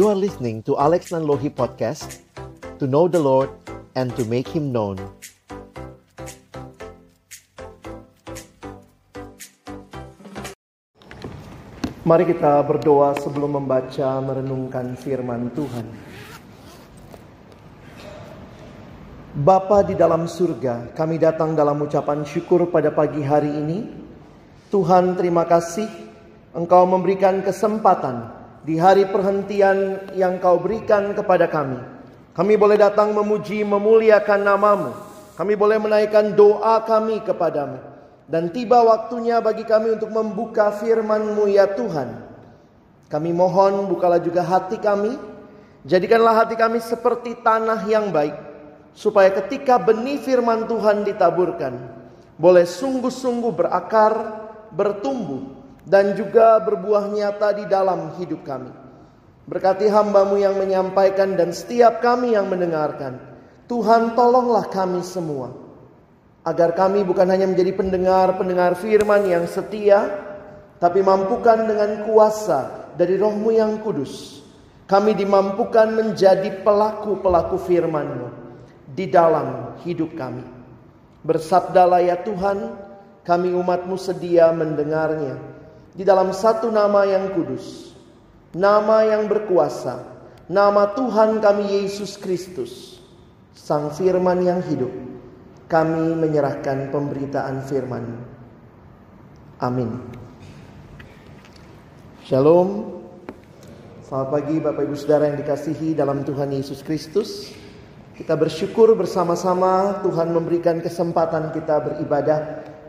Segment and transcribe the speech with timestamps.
[0.00, 2.24] You are listening to Alex Nanlohi Podcast
[2.80, 3.52] To know the Lord
[3.92, 4.96] and to make Him known
[12.08, 15.84] Mari kita berdoa sebelum membaca merenungkan firman Tuhan.
[19.36, 23.84] Bapa di dalam surga, kami datang dalam ucapan syukur pada pagi hari ini.
[24.72, 25.92] Tuhan terima kasih
[26.56, 31.80] Engkau memberikan kesempatan di hari perhentian yang Kau berikan kepada kami.
[32.36, 34.90] Kami boleh datang memuji, memuliakan namamu.
[35.34, 37.80] Kami boleh menaikkan doa kami kepadamu.
[38.30, 42.30] Dan tiba waktunya bagi kami untuk membuka firman-Mu ya Tuhan.
[43.10, 45.18] Kami mohon bukalah juga hati kami.
[45.82, 48.36] Jadikanlah hati kami seperti tanah yang baik
[48.94, 51.74] supaya ketika benih firman Tuhan ditaburkan,
[52.36, 54.14] boleh sungguh-sungguh berakar,
[54.70, 58.72] bertumbuh, dan juga berbuah nyata di dalam hidup kami.
[59.50, 63.18] Berkati hambamu yang menyampaikan dan setiap kami yang mendengarkan.
[63.66, 65.50] Tuhan tolonglah kami semua.
[66.46, 70.06] Agar kami bukan hanya menjadi pendengar-pendengar firman yang setia.
[70.80, 74.40] Tapi mampukan dengan kuasa dari rohmu yang kudus.
[74.88, 78.28] Kami dimampukan menjadi pelaku-pelaku firmanmu
[78.90, 80.42] di dalam hidup kami.
[81.22, 82.74] Bersabdalah ya Tuhan,
[83.22, 85.36] kami umatmu sedia mendengarnya.
[85.90, 87.90] Di dalam satu nama yang kudus,
[88.54, 90.06] nama yang berkuasa,
[90.46, 93.02] nama Tuhan kami Yesus Kristus,
[93.58, 94.90] Sang Firman yang hidup.
[95.70, 98.02] Kami menyerahkan pemberitaan firman.
[99.62, 100.02] Amin.
[102.26, 102.98] Shalom.
[104.02, 107.54] Selamat pagi Bapak Ibu Saudara yang dikasihi dalam Tuhan Yesus Kristus.
[108.18, 112.38] Kita bersyukur bersama-sama Tuhan memberikan kesempatan kita beribadah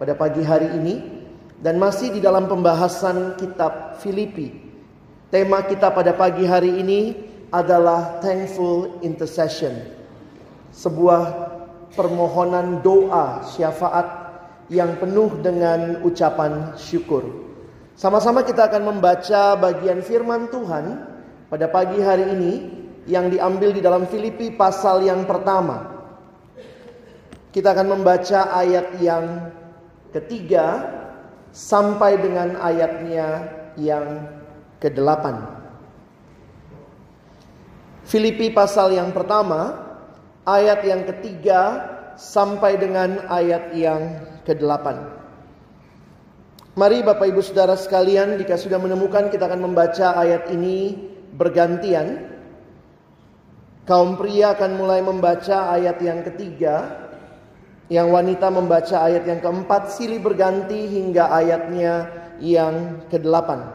[0.01, 1.20] pada pagi hari ini
[1.61, 4.49] dan masih di dalam pembahasan kitab Filipi.
[5.29, 7.15] Tema kita pada pagi hari ini
[7.53, 9.77] adalah thankful intercession.
[10.73, 11.23] Sebuah
[11.93, 14.09] permohonan doa syafaat
[14.73, 17.23] yang penuh dengan ucapan syukur.
[17.93, 20.85] Sama-sama kita akan membaca bagian firman Tuhan
[21.47, 22.53] pada pagi hari ini
[23.05, 26.01] yang diambil di dalam Filipi pasal yang pertama.
[27.51, 29.51] Kita akan membaca ayat yang
[30.15, 30.99] ketiga
[31.51, 34.27] sampai dengan ayatnya yang
[34.79, 35.25] ke-8.
[38.07, 39.77] Filipi pasal yang pertama,
[40.43, 41.87] ayat yang ketiga
[42.19, 44.01] sampai dengan ayat yang
[44.43, 45.19] ke-8.
[46.71, 50.95] Mari Bapak Ibu Saudara sekalian, jika sudah menemukan kita akan membaca ayat ini
[51.35, 52.31] bergantian.
[53.83, 57.00] Kaum pria akan mulai membaca ayat yang ketiga,
[57.91, 62.07] yang wanita membaca ayat yang keempat, silih berganti hingga ayatnya
[62.39, 63.67] yang kedelapan.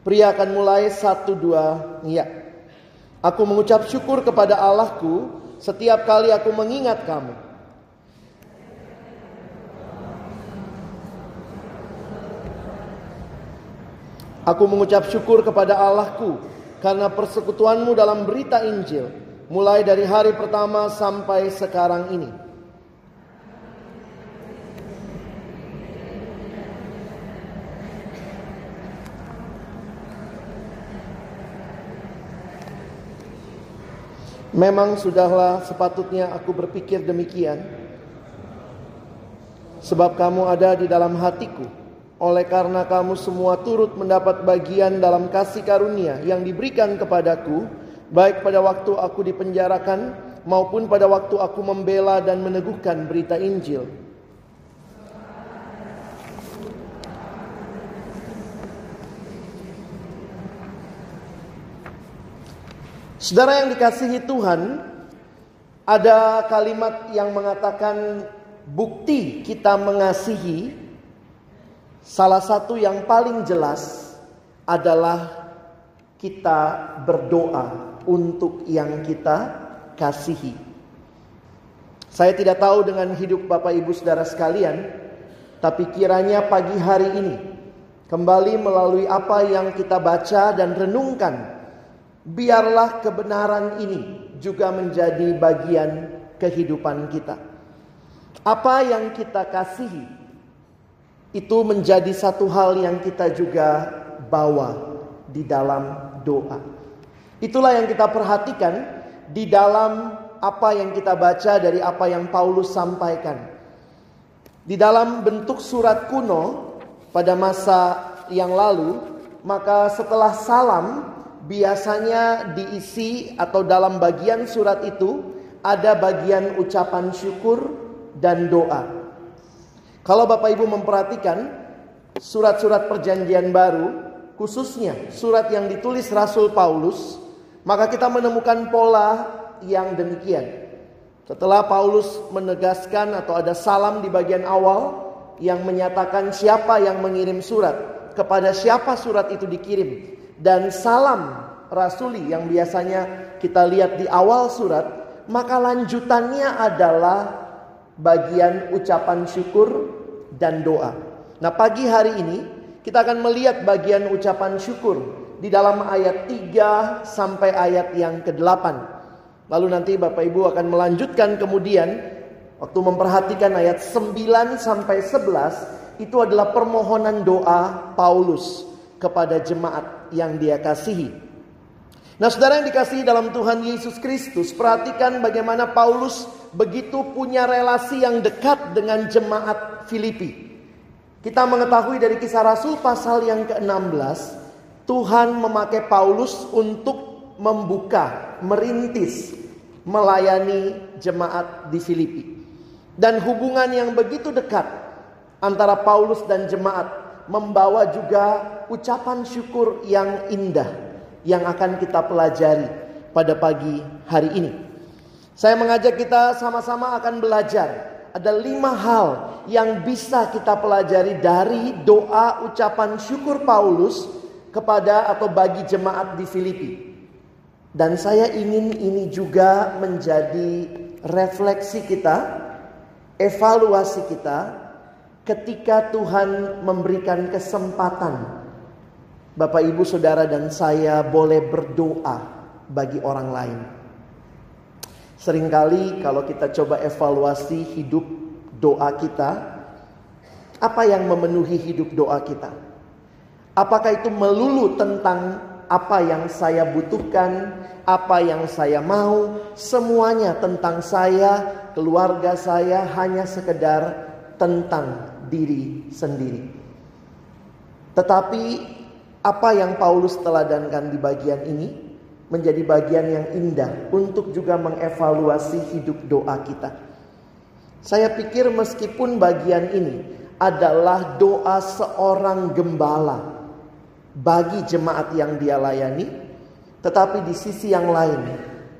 [0.00, 2.24] Pria akan mulai satu dua, ya.
[3.20, 5.28] Aku mengucap syukur kepada Allahku
[5.60, 7.36] setiap kali aku mengingat kamu.
[14.48, 16.40] Aku mengucap syukur kepada Allahku
[16.80, 19.10] karena persekutuanmu dalam berita Injil
[19.50, 22.45] mulai dari hari pertama sampai sekarang ini.
[34.56, 37.60] Memang sudahlah sepatutnya aku berpikir demikian.
[39.84, 41.68] Sebab kamu ada di dalam hatiku
[42.16, 47.68] oleh karena kamu semua turut mendapat bagian dalam kasih karunia yang diberikan kepadaku,
[48.08, 50.16] baik pada waktu aku dipenjarakan
[50.48, 53.84] maupun pada waktu aku membela dan meneguhkan berita Injil.
[63.26, 64.86] Saudara yang dikasihi Tuhan,
[65.82, 68.22] ada kalimat yang mengatakan
[68.70, 70.86] bukti kita mengasihi
[72.06, 74.14] Salah satu yang paling jelas
[74.62, 75.50] adalah
[76.22, 79.50] kita berdoa untuk yang kita
[79.98, 80.54] kasihi.
[82.06, 84.86] Saya tidak tahu dengan hidup Bapak Ibu Saudara sekalian,
[85.58, 87.36] tapi kiranya pagi hari ini
[88.06, 91.55] kembali melalui apa yang kita baca dan renungkan,
[92.26, 95.90] biarlah kebenaran ini juga menjadi bagian
[96.42, 97.38] kehidupan kita.
[98.42, 100.04] Apa yang kita kasihi
[101.32, 103.90] itu menjadi satu hal yang kita juga
[104.26, 104.98] bawa
[105.30, 106.58] di dalam doa.
[107.38, 108.74] Itulah yang kita perhatikan
[109.30, 113.54] di dalam apa yang kita baca dari apa yang Paulus sampaikan.
[114.66, 116.74] Di dalam bentuk surat kuno
[117.14, 117.80] pada masa
[118.32, 118.98] yang lalu,
[119.46, 121.15] maka setelah salam
[121.46, 125.22] biasanya diisi atau dalam bagian surat itu
[125.62, 127.70] ada bagian ucapan syukur
[128.18, 128.86] dan doa.
[130.06, 131.50] Kalau Bapak Ibu memperhatikan
[132.18, 133.86] surat-surat perjanjian baru,
[134.38, 137.18] khususnya surat yang ditulis Rasul Paulus,
[137.66, 139.26] maka kita menemukan pola
[139.66, 140.66] yang demikian.
[141.26, 145.10] Setelah Paulus menegaskan atau ada salam di bagian awal
[145.42, 147.74] yang menyatakan siapa yang mengirim surat,
[148.14, 154.84] kepada siapa surat itu dikirim, dan salam rasuli yang biasanya kita lihat di awal surat,
[155.26, 157.18] maka lanjutannya adalah
[157.96, 159.68] bagian ucapan syukur
[160.36, 160.92] dan doa.
[161.40, 162.38] Nah, pagi hari ini
[162.84, 165.00] kita akan melihat bagian ucapan syukur
[165.40, 168.64] di dalam ayat 3 sampai ayat yang ke-8.
[169.46, 171.98] Lalu nanti Bapak Ibu akan melanjutkan kemudian
[172.60, 180.56] waktu memperhatikan ayat 9 sampai 11 itu adalah permohonan doa Paulus kepada jemaat yang dia
[180.60, 181.12] kasihi.
[182.16, 186.24] Nah, saudara yang dikasihi dalam Tuhan Yesus Kristus, perhatikan bagaimana Paulus
[186.56, 190.48] begitu punya relasi yang dekat dengan jemaat Filipi.
[191.20, 194.18] Kita mengetahui dari kisah Rasul pasal yang ke-16,
[194.88, 199.36] Tuhan memakai Paulus untuk membuka, merintis,
[199.84, 202.22] melayani jemaat di Filipi.
[202.96, 204.64] Dan hubungan yang begitu dekat
[205.44, 208.24] antara Paulus dan jemaat membawa juga
[208.70, 210.66] ucapan syukur yang indah
[211.26, 212.70] yang akan kita pelajari
[213.10, 214.52] pada pagi hari ini.
[215.36, 217.94] Saya mengajak kita sama-sama akan belajar.
[218.16, 219.08] Ada lima hal
[219.50, 224.08] yang bisa kita pelajari dari doa ucapan syukur Paulus
[224.48, 226.70] kepada atau bagi jemaat di Filipi.
[227.76, 230.64] Dan saya ingin ini juga menjadi
[231.04, 232.16] refleksi kita,
[233.20, 234.65] evaluasi kita
[235.26, 238.46] ketika Tuhan memberikan kesempatan
[239.36, 242.16] Bapak Ibu Saudara dan saya boleh berdoa
[242.70, 243.60] bagi orang lain.
[245.20, 248.06] Seringkali kalau kita coba evaluasi hidup
[248.56, 249.30] doa kita,
[250.56, 252.48] apa yang memenuhi hidup doa kita?
[253.52, 255.36] Apakah itu melulu tentang
[255.68, 261.44] apa yang saya butuhkan, apa yang saya mau, semuanya tentang saya,
[261.76, 264.06] keluarga saya hanya sekedar
[264.40, 266.42] tentang diri sendiri.
[267.96, 268.42] Tetapi
[269.26, 271.68] apa yang Paulus teladankan di bagian ini
[272.30, 276.74] menjadi bagian yang indah untuk juga mengevaluasi hidup doa kita.
[277.86, 279.96] Saya pikir meskipun bagian ini
[280.42, 283.46] adalah doa seorang gembala
[284.12, 286.10] bagi jemaat yang dia layani,
[286.82, 288.20] tetapi di sisi yang lain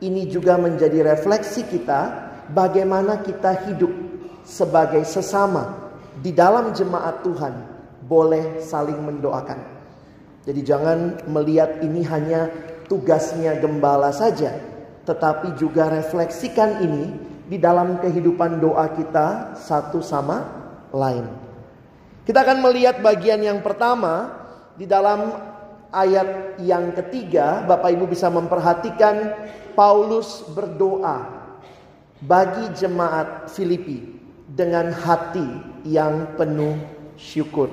[0.03, 3.93] ini juga menjadi refleksi kita bagaimana kita hidup
[4.43, 5.86] sebagai sesama
[6.21, 7.55] di dalam jemaat Tuhan
[8.07, 9.61] boleh saling mendoakan.
[10.47, 12.49] Jadi jangan melihat ini hanya
[12.87, 14.55] tugasnya gembala saja,
[15.03, 17.05] tetapi juga refleksikan ini
[17.51, 20.47] di dalam kehidupan doa kita satu sama
[20.95, 21.27] lain.
[22.23, 24.35] Kita akan melihat bagian yang pertama
[24.79, 25.35] di dalam
[25.91, 29.35] ayat yang ketiga, Bapak Ibu bisa memperhatikan
[29.75, 31.27] Paulus berdoa
[32.23, 34.15] bagi jemaat Filipi
[34.47, 36.75] dengan hati yang penuh
[37.15, 37.71] syukur.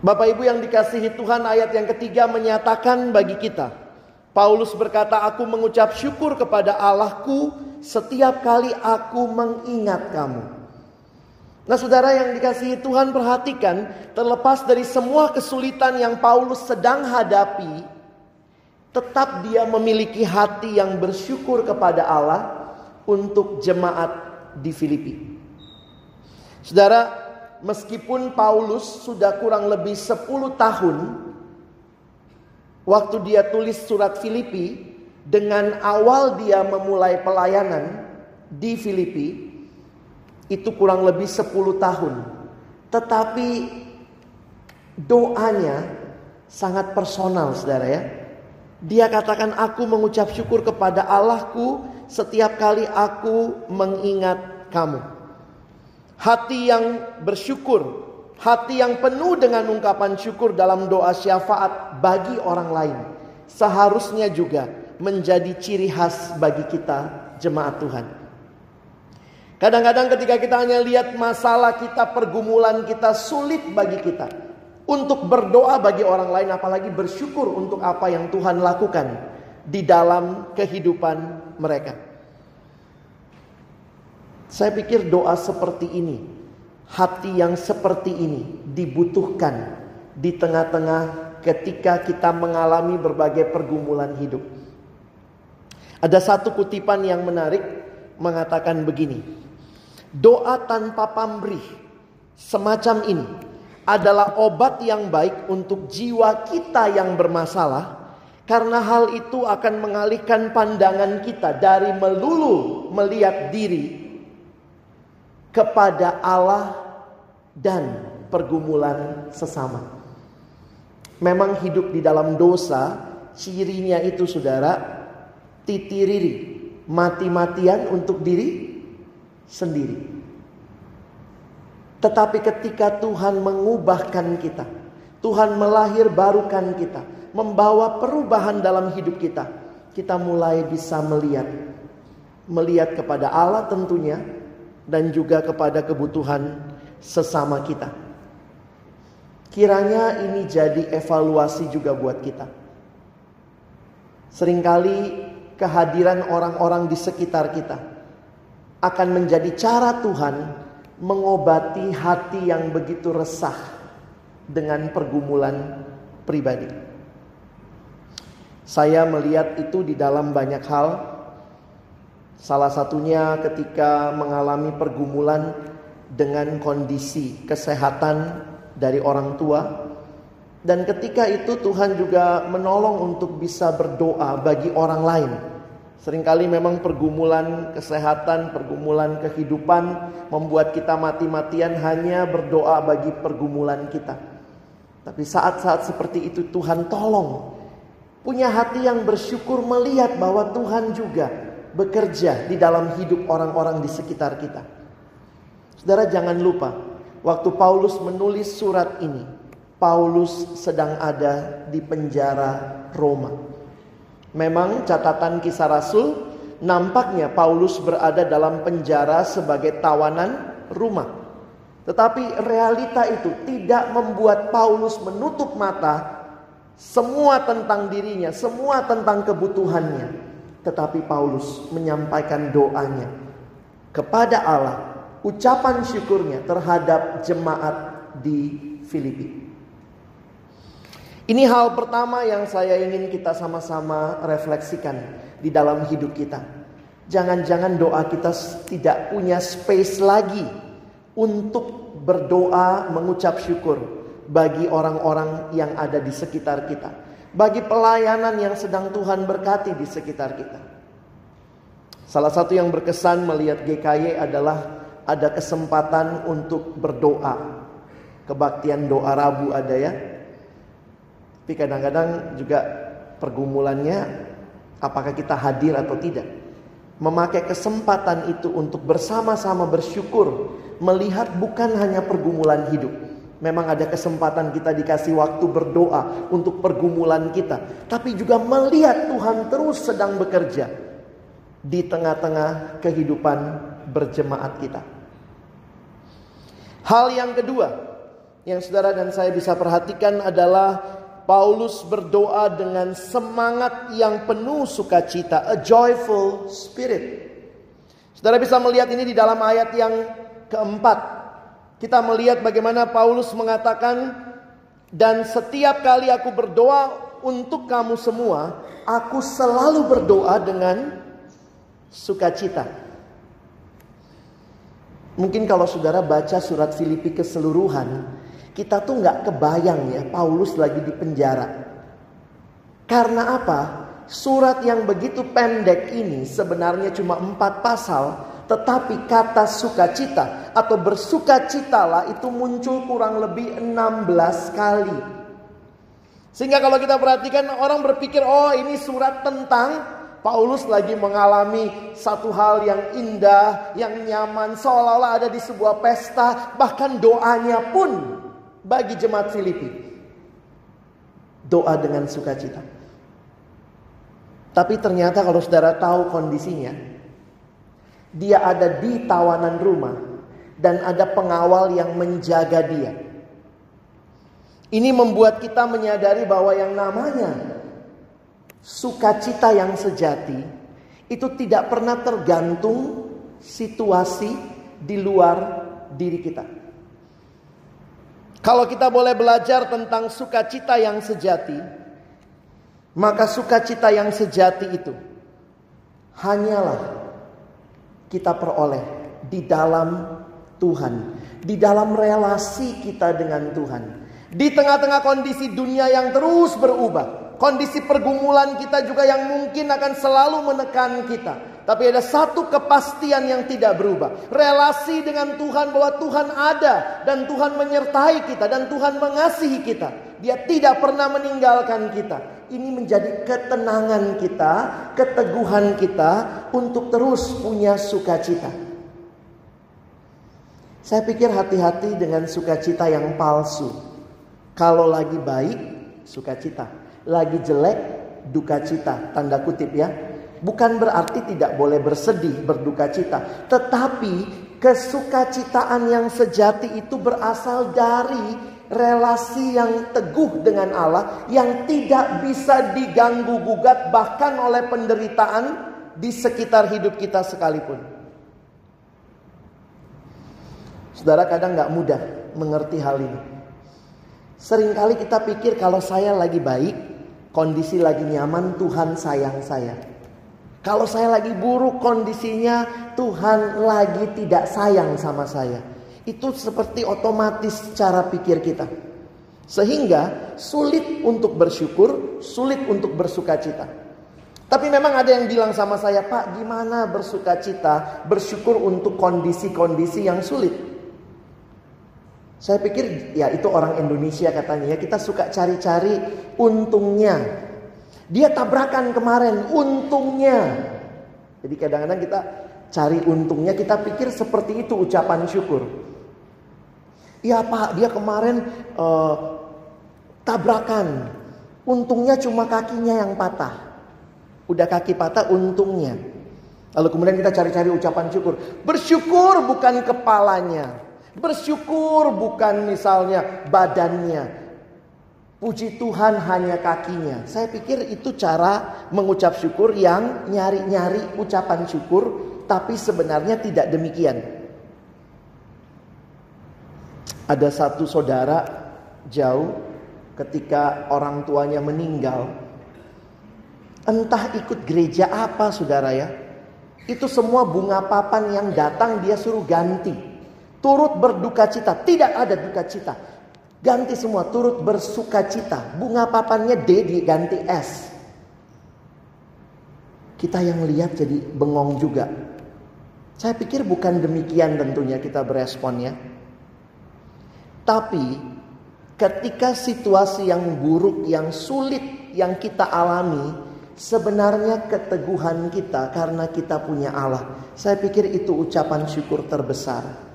[0.00, 3.68] Bapak Ibu yang dikasihi Tuhan, ayat yang ketiga menyatakan bagi kita,
[4.32, 7.52] Paulus berkata, "Aku mengucap syukur kepada Allahku
[7.84, 10.40] setiap kali aku mengingat kamu."
[11.68, 17.84] Nah saudara yang dikasihi Tuhan perhatikan terlepas dari semua kesulitan yang Paulus sedang hadapi
[18.90, 22.74] tetap dia memiliki hati yang bersyukur kepada Allah
[23.06, 25.14] untuk jemaat di Filipi.
[26.66, 27.14] Saudara,
[27.62, 30.26] meskipun Paulus sudah kurang lebih 10
[30.58, 30.96] tahun
[32.84, 34.90] waktu dia tulis surat Filipi
[35.24, 38.08] dengan awal dia memulai pelayanan
[38.50, 39.28] di Filipi,
[40.50, 42.14] itu kurang lebih 10 tahun.
[42.90, 43.48] Tetapi
[44.98, 45.86] doanya
[46.50, 48.02] sangat personal saudara ya.
[48.80, 54.40] Dia katakan aku mengucap syukur kepada Allahku setiap kali aku mengingat
[54.72, 55.04] kamu.
[56.16, 56.84] Hati yang
[57.20, 58.08] bersyukur,
[58.40, 62.98] hati yang penuh dengan ungkapan syukur dalam doa syafaat bagi orang lain.
[63.52, 68.06] Seharusnya juga menjadi ciri khas bagi kita jemaat Tuhan.
[69.60, 74.49] Kadang-kadang ketika kita hanya lihat masalah kita, pergumulan kita sulit bagi kita
[74.86, 79.06] untuk berdoa bagi orang lain, apalagi bersyukur untuk apa yang Tuhan lakukan
[79.66, 81.16] di dalam kehidupan
[81.60, 81.94] mereka.
[84.50, 86.26] Saya pikir doa seperti ini,
[86.90, 89.78] hati yang seperti ini dibutuhkan
[90.16, 94.42] di tengah-tengah ketika kita mengalami berbagai pergumulan hidup.
[96.02, 97.62] Ada satu kutipan yang menarik
[98.18, 99.22] mengatakan begini.
[100.10, 101.62] Doa tanpa pamrih
[102.34, 103.26] semacam ini
[103.90, 107.98] adalah obat yang baik untuk jiwa kita yang bermasalah
[108.46, 114.10] karena hal itu akan mengalihkan pandangan kita dari melulu melihat diri
[115.54, 116.74] kepada Allah
[117.54, 119.86] dan pergumulan sesama.
[121.22, 122.98] Memang hidup di dalam dosa,
[123.38, 124.82] cirinya itu saudara,
[125.62, 126.58] titiriri,
[126.90, 128.82] mati-matian untuk diri
[129.46, 130.09] sendiri.
[132.00, 134.64] Tetapi ketika Tuhan mengubahkan kita,
[135.20, 137.04] Tuhan melahir barukan kita,
[137.36, 139.44] membawa perubahan dalam hidup kita,
[139.92, 141.44] kita mulai bisa melihat
[142.50, 144.18] melihat kepada Allah tentunya
[144.90, 146.58] dan juga kepada kebutuhan
[146.98, 147.94] sesama kita.
[149.54, 152.46] Kiranya ini jadi evaluasi juga buat kita.
[154.30, 154.98] Seringkali
[155.58, 157.78] kehadiran orang-orang di sekitar kita
[158.82, 160.34] akan menjadi cara Tuhan
[161.00, 163.56] mengobati hati yang begitu resah
[164.44, 165.80] dengan pergumulan
[166.28, 166.68] pribadi.
[168.68, 170.88] Saya melihat itu di dalam banyak hal.
[172.36, 175.56] Salah satunya ketika mengalami pergumulan
[176.12, 179.60] dengan kondisi kesehatan dari orang tua.
[180.60, 185.49] Dan ketika itu Tuhan juga menolong untuk bisa berdoa bagi orang lain
[186.00, 189.84] Seringkali memang pergumulan kesehatan, pergumulan kehidupan
[190.32, 194.16] membuat kita mati-matian hanya berdoa bagi pergumulan kita.
[195.04, 197.52] Tapi saat-saat seperti itu Tuhan tolong.
[198.24, 201.28] Punya hati yang bersyukur melihat bahwa Tuhan juga
[201.76, 204.64] bekerja di dalam hidup orang-orang di sekitar kita.
[205.80, 206.80] Saudara jangan lupa,
[207.20, 209.24] waktu Paulus menulis surat ini,
[209.80, 213.49] Paulus sedang ada di penjara Roma.
[214.30, 216.30] Memang catatan kisah Rasul
[216.62, 221.18] nampaknya Paulus berada dalam penjara sebagai tawanan rumah.
[221.82, 226.22] Tetapi realita itu tidak membuat Paulus menutup mata
[226.78, 230.30] semua tentang dirinya, semua tentang kebutuhannya.
[230.62, 233.10] Tetapi Paulus menyampaikan doanya
[233.90, 234.78] kepada Allah,
[235.26, 237.76] ucapan syukurnya terhadap jemaat
[238.22, 238.54] di
[238.86, 239.49] Filipi.
[241.30, 244.98] Ini hal pertama yang saya ingin kita sama-sama refleksikan
[245.38, 246.42] di dalam hidup kita.
[247.06, 248.34] Jangan-jangan doa kita
[248.66, 250.42] tidak punya space lagi
[251.14, 253.78] untuk berdoa mengucap syukur
[254.26, 256.90] bagi orang-orang yang ada di sekitar kita.
[257.30, 260.58] Bagi pelayanan yang sedang Tuhan berkati di sekitar kita.
[262.10, 267.62] Salah satu yang berkesan melihat GKY adalah ada kesempatan untuk berdoa.
[268.26, 270.09] Kebaktian doa Rabu ada ya
[271.50, 272.62] tapi kadang-kadang juga
[273.18, 274.06] pergumulannya
[274.78, 276.22] apakah kita hadir atau tidak.
[277.02, 282.94] Memakai kesempatan itu untuk bersama-sama bersyukur melihat bukan hanya pergumulan hidup.
[283.42, 289.82] Memang ada kesempatan kita dikasih waktu berdoa untuk pergumulan kita, tapi juga melihat Tuhan terus
[289.82, 290.70] sedang bekerja
[291.66, 293.38] di tengah-tengah kehidupan
[293.90, 294.86] berjemaat kita.
[296.86, 297.90] Hal yang kedua
[298.48, 305.60] yang saudara dan saya bisa perhatikan adalah Paulus berdoa dengan semangat yang penuh sukacita, a
[305.60, 307.28] joyful spirit.
[308.16, 309.94] Saudara bisa melihat ini di dalam ayat yang
[310.52, 310.98] keempat.
[311.80, 314.12] Kita melihat bagaimana Paulus mengatakan,
[314.92, 321.00] "Dan setiap kali aku berdoa untuk kamu semua, aku selalu berdoa dengan
[321.88, 322.68] sukacita."
[325.16, 328.19] Mungkin kalau saudara baca surat Filipi keseluruhan,
[328.54, 331.46] kita tuh nggak kebayang ya Paulus lagi di penjara.
[332.90, 333.60] Karena apa?
[334.10, 338.18] Surat yang begitu pendek ini sebenarnya cuma empat pasal,
[338.50, 344.98] tetapi kata sukacita atau bersukacitalah itu muncul kurang lebih 16 kali.
[346.34, 352.68] Sehingga kalau kita perhatikan orang berpikir oh ini surat tentang Paulus lagi mengalami satu hal
[352.68, 358.19] yang indah, yang nyaman, seolah-olah ada di sebuah pesta, bahkan doanya pun
[358.70, 359.90] bagi jemaat Filipi.
[361.50, 362.62] Doa dengan sukacita.
[364.54, 366.70] Tapi ternyata kalau saudara tahu kondisinya,
[368.14, 369.96] dia ada di tawanan rumah
[370.54, 372.92] dan ada pengawal yang menjaga dia.
[374.70, 377.58] Ini membuat kita menyadari bahwa yang namanya
[378.62, 380.38] sukacita yang sejati
[381.10, 383.10] itu tidak pernah tergantung
[383.42, 384.30] situasi
[384.78, 385.66] di luar
[385.98, 386.59] diri kita.
[388.40, 391.60] Kalau kita boleh belajar tentang sukacita yang sejati,
[392.96, 394.96] maka sukacita yang sejati itu
[396.16, 396.80] hanyalah
[398.08, 398.80] kita peroleh
[399.28, 400.20] di dalam
[400.56, 400.94] Tuhan,
[401.44, 403.82] di dalam relasi kita dengan Tuhan.
[404.30, 410.38] Di tengah-tengah kondisi dunia yang terus berubah, kondisi pergumulan kita juga yang mungkin akan selalu
[410.48, 411.49] menekan kita.
[411.68, 414.32] Tapi ada satu kepastian yang tidak berubah.
[414.32, 420.18] Relasi dengan Tuhan bahwa Tuhan ada dan Tuhan menyertai kita dan Tuhan mengasihi kita.
[420.20, 422.48] Dia tidak pernah meninggalkan kita.
[422.50, 424.54] Ini menjadi ketenangan kita,
[424.98, 426.12] keteguhan kita
[426.50, 428.50] untuk terus punya sukacita.
[430.82, 433.70] Saya pikir hati-hati dengan sukacita yang palsu.
[434.58, 435.58] Kalau lagi baik,
[436.02, 436.66] sukacita.
[437.06, 437.78] Lagi jelek,
[438.34, 439.14] duka cita.
[439.14, 440.09] Tanda kutip ya.
[440.40, 443.44] Bukan berarti tidak boleh bersedih, berduka cita.
[443.44, 444.14] Tetapi
[444.56, 448.40] kesukacitaan yang sejati itu berasal dari
[448.72, 451.28] relasi yang teguh dengan Allah.
[451.28, 455.44] Yang tidak bisa diganggu gugat bahkan oleh penderitaan
[456.00, 457.76] di sekitar hidup kita sekalipun.
[460.96, 462.00] Saudara kadang gak mudah
[462.32, 463.20] mengerti hal ini.
[464.40, 466.76] Seringkali kita pikir kalau saya lagi baik,
[467.28, 469.89] kondisi lagi nyaman, Tuhan sayang saya.
[470.60, 475.64] Kalau saya lagi buruk kondisinya, Tuhan lagi tidak sayang sama saya.
[476.04, 478.68] Itu seperti otomatis cara pikir kita.
[479.48, 483.66] Sehingga sulit untuk bersyukur, sulit untuk bersuka cita.
[484.50, 490.20] Tapi memang ada yang bilang sama saya, Pak gimana bersuka cita, bersyukur untuk kondisi-kondisi yang
[490.20, 490.52] sulit.
[492.40, 495.92] Saya pikir ya itu orang Indonesia katanya ya kita suka cari-cari
[496.40, 497.48] untungnya
[498.10, 500.58] dia tabrakan kemarin, untungnya.
[501.46, 502.20] Jadi kadang-kadang kita
[502.74, 505.62] cari untungnya, kita pikir seperti itu ucapan syukur.
[507.22, 509.14] Iya pak, dia kemarin uh,
[510.26, 511.06] tabrakan.
[511.62, 513.54] Untungnya cuma kakinya yang patah.
[514.50, 515.94] Udah kaki patah, untungnya.
[516.74, 518.34] Lalu kemudian kita cari-cari ucapan syukur.
[518.66, 520.82] Bersyukur bukan kepalanya.
[521.14, 524.39] Bersyukur bukan misalnya badannya.
[525.40, 527.24] Puji Tuhan hanya kakinya.
[527.24, 532.12] Saya pikir itu cara mengucap syukur yang nyari-nyari ucapan syukur,
[532.44, 534.20] tapi sebenarnya tidak demikian.
[537.24, 538.44] Ada satu saudara
[539.08, 539.56] jauh
[540.20, 542.28] ketika orang tuanya meninggal.
[543.88, 546.08] Entah ikut gereja apa saudara ya.
[546.84, 549.96] Itu semua bunga papan yang datang dia suruh ganti.
[550.60, 551.72] Turut berduka cita.
[551.80, 553.09] Tidak ada duka cita.
[553.60, 555.76] Ganti semua turut bersuka cita.
[555.76, 557.92] Bunga papannya D diganti S.
[560.16, 562.08] Kita yang lihat jadi bengong juga.
[563.20, 565.92] Saya pikir bukan demikian tentunya kita beresponnya.
[567.68, 568.16] Tapi
[568.96, 573.32] ketika situasi yang buruk, yang sulit yang kita alami,
[573.76, 577.52] sebenarnya keteguhan kita karena kita punya Allah.
[577.52, 580.09] Saya pikir itu ucapan syukur terbesar.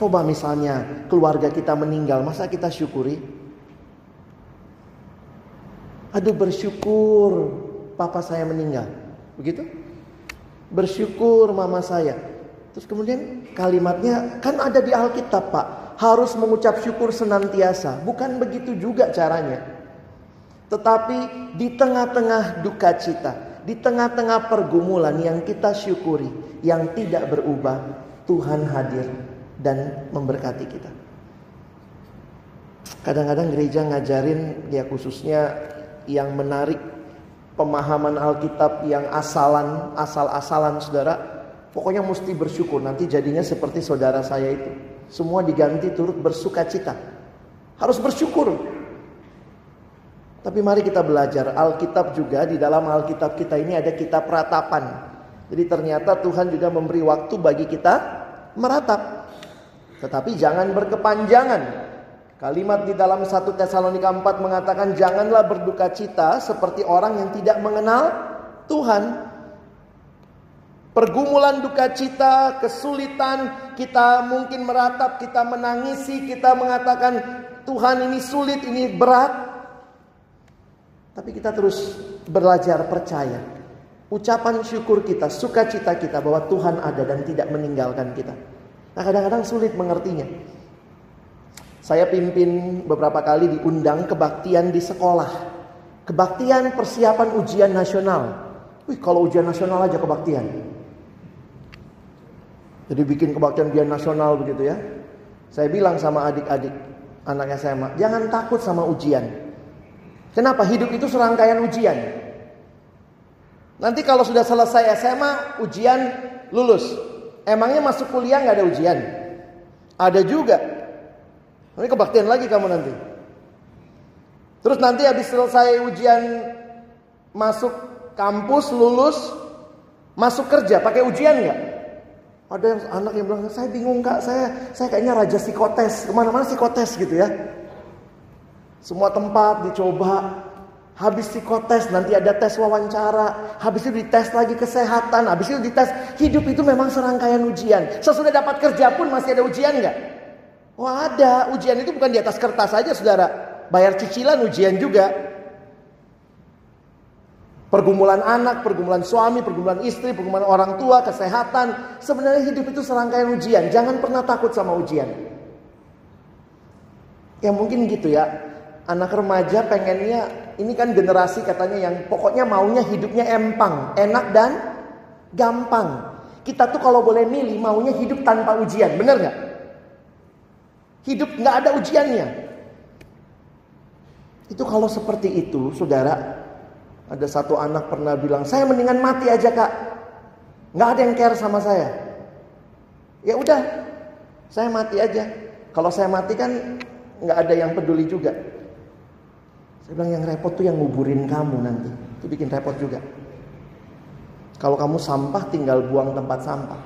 [0.00, 3.20] Coba misalnya keluarga kita meninggal, masa kita syukuri?
[6.16, 7.52] Aduh bersyukur
[8.00, 8.88] papa saya meninggal.
[9.36, 9.68] Begitu?
[10.72, 12.16] Bersyukur mama saya.
[12.72, 15.66] Terus kemudian kalimatnya kan ada di Alkitab pak.
[16.00, 18.00] Harus mengucap syukur senantiasa.
[18.00, 19.60] Bukan begitu juga caranya.
[20.72, 23.60] Tetapi di tengah-tengah duka cita.
[23.68, 26.32] Di tengah-tengah pergumulan yang kita syukuri.
[26.64, 28.08] Yang tidak berubah.
[28.24, 29.29] Tuhan hadir
[29.60, 30.90] dan memberkati kita.
[33.00, 35.56] Kadang-kadang gereja ngajarin ya khususnya
[36.04, 36.76] yang menarik
[37.56, 41.14] pemahaman Alkitab yang asalan, asal-asalan saudara.
[41.70, 44.70] Pokoknya mesti bersyukur nanti jadinya seperti saudara saya itu.
[45.06, 46.96] Semua diganti turut bersuka cita.
[47.78, 48.52] Harus bersyukur.
[50.40, 55.12] Tapi mari kita belajar Alkitab juga di dalam Alkitab kita ini ada kitab ratapan.
[55.52, 57.94] Jadi ternyata Tuhan juga memberi waktu bagi kita
[58.56, 59.19] meratap.
[60.00, 61.92] Tetapi jangan berkepanjangan.
[62.40, 68.08] Kalimat di dalam 1 Tesalonika 4 mengatakan janganlah berduka cita seperti orang yang tidak mengenal
[68.64, 69.28] Tuhan.
[70.90, 77.12] Pergumulan duka cita, kesulitan, kita mungkin meratap, kita menangisi, kita mengatakan
[77.68, 79.30] Tuhan ini sulit, ini berat.
[81.14, 83.38] Tapi kita terus belajar percaya.
[84.10, 88.34] Ucapan syukur kita, sukacita kita bahwa Tuhan ada dan tidak meninggalkan kita.
[88.94, 90.26] Nah kadang-kadang sulit mengertinya.
[91.80, 95.30] Saya pimpin beberapa kali diundang kebaktian di sekolah.
[96.06, 98.50] Kebaktian persiapan ujian nasional.
[98.86, 100.46] Wih kalau ujian nasional aja kebaktian.
[102.90, 104.76] Jadi bikin kebaktian ujian nasional begitu ya.
[105.50, 106.92] Saya bilang sama adik-adik.
[107.20, 109.22] anak SMA, jangan takut sama ujian.
[110.32, 110.64] Kenapa?
[110.64, 111.98] Hidup itu serangkaian ujian.
[113.76, 116.00] Nanti kalau sudah selesai SMA, ujian
[116.48, 117.09] lulus.
[117.48, 118.98] Emangnya masuk kuliah nggak ada ujian?
[119.96, 120.56] Ada juga.
[121.76, 122.92] Ini kebaktian lagi kamu nanti.
[124.60, 126.22] Terus nanti habis selesai ujian
[127.32, 127.72] masuk
[128.12, 129.16] kampus, lulus,
[130.18, 131.60] masuk kerja, pakai ujian nggak?
[132.50, 136.42] Ada yang anak yang bilang, saya bingung kak, saya saya kayaknya raja psikotes, ke mana-mana
[136.44, 137.30] psikotes gitu ya.
[138.82, 140.44] Semua tempat dicoba,
[141.00, 145.88] habis psikotes nanti ada tes wawancara, habis itu dites lagi kesehatan, habis itu dites
[146.20, 148.04] hidup itu memang serangkaian ujian.
[148.04, 149.96] Sesudah dapat kerja pun masih ada ujian nggak?
[150.76, 153.26] Oh ada, ujian itu bukan di atas kertas saja saudara,
[153.72, 155.32] bayar cicilan ujian juga.
[157.70, 162.02] Pergumulan anak, pergumulan suami, pergumulan istri, pergumulan orang tua, kesehatan.
[162.02, 163.70] Sebenarnya hidup itu serangkaian ujian.
[163.70, 165.06] Jangan pernah takut sama ujian.
[167.38, 168.26] Ya mungkin gitu ya.
[168.90, 170.26] Anak remaja pengennya,
[170.60, 174.50] ini kan generasi katanya yang pokoknya maunya hidupnya empang, enak dan
[175.32, 176.04] gampang.
[176.44, 179.36] Kita tuh kalau boleh milih maunya hidup tanpa ujian, bener nggak?
[181.08, 182.26] Hidup nggak ada ujiannya.
[184.52, 186.44] Itu kalau seperti itu, saudara,
[187.08, 189.72] ada satu anak pernah bilang, saya mendingan mati aja kak.
[190.76, 191.88] Nggak ada yang care sama saya.
[193.24, 193.60] Ya udah,
[194.52, 195.24] saya mati aja.
[195.72, 196.82] Kalau saya mati kan
[197.24, 198.59] nggak ada yang peduli juga.
[199.90, 201.90] Saya bilang yang repot tuh yang nguburin kamu nanti.
[202.22, 203.02] Itu bikin repot juga.
[204.62, 206.78] Kalau kamu sampah tinggal buang tempat sampah.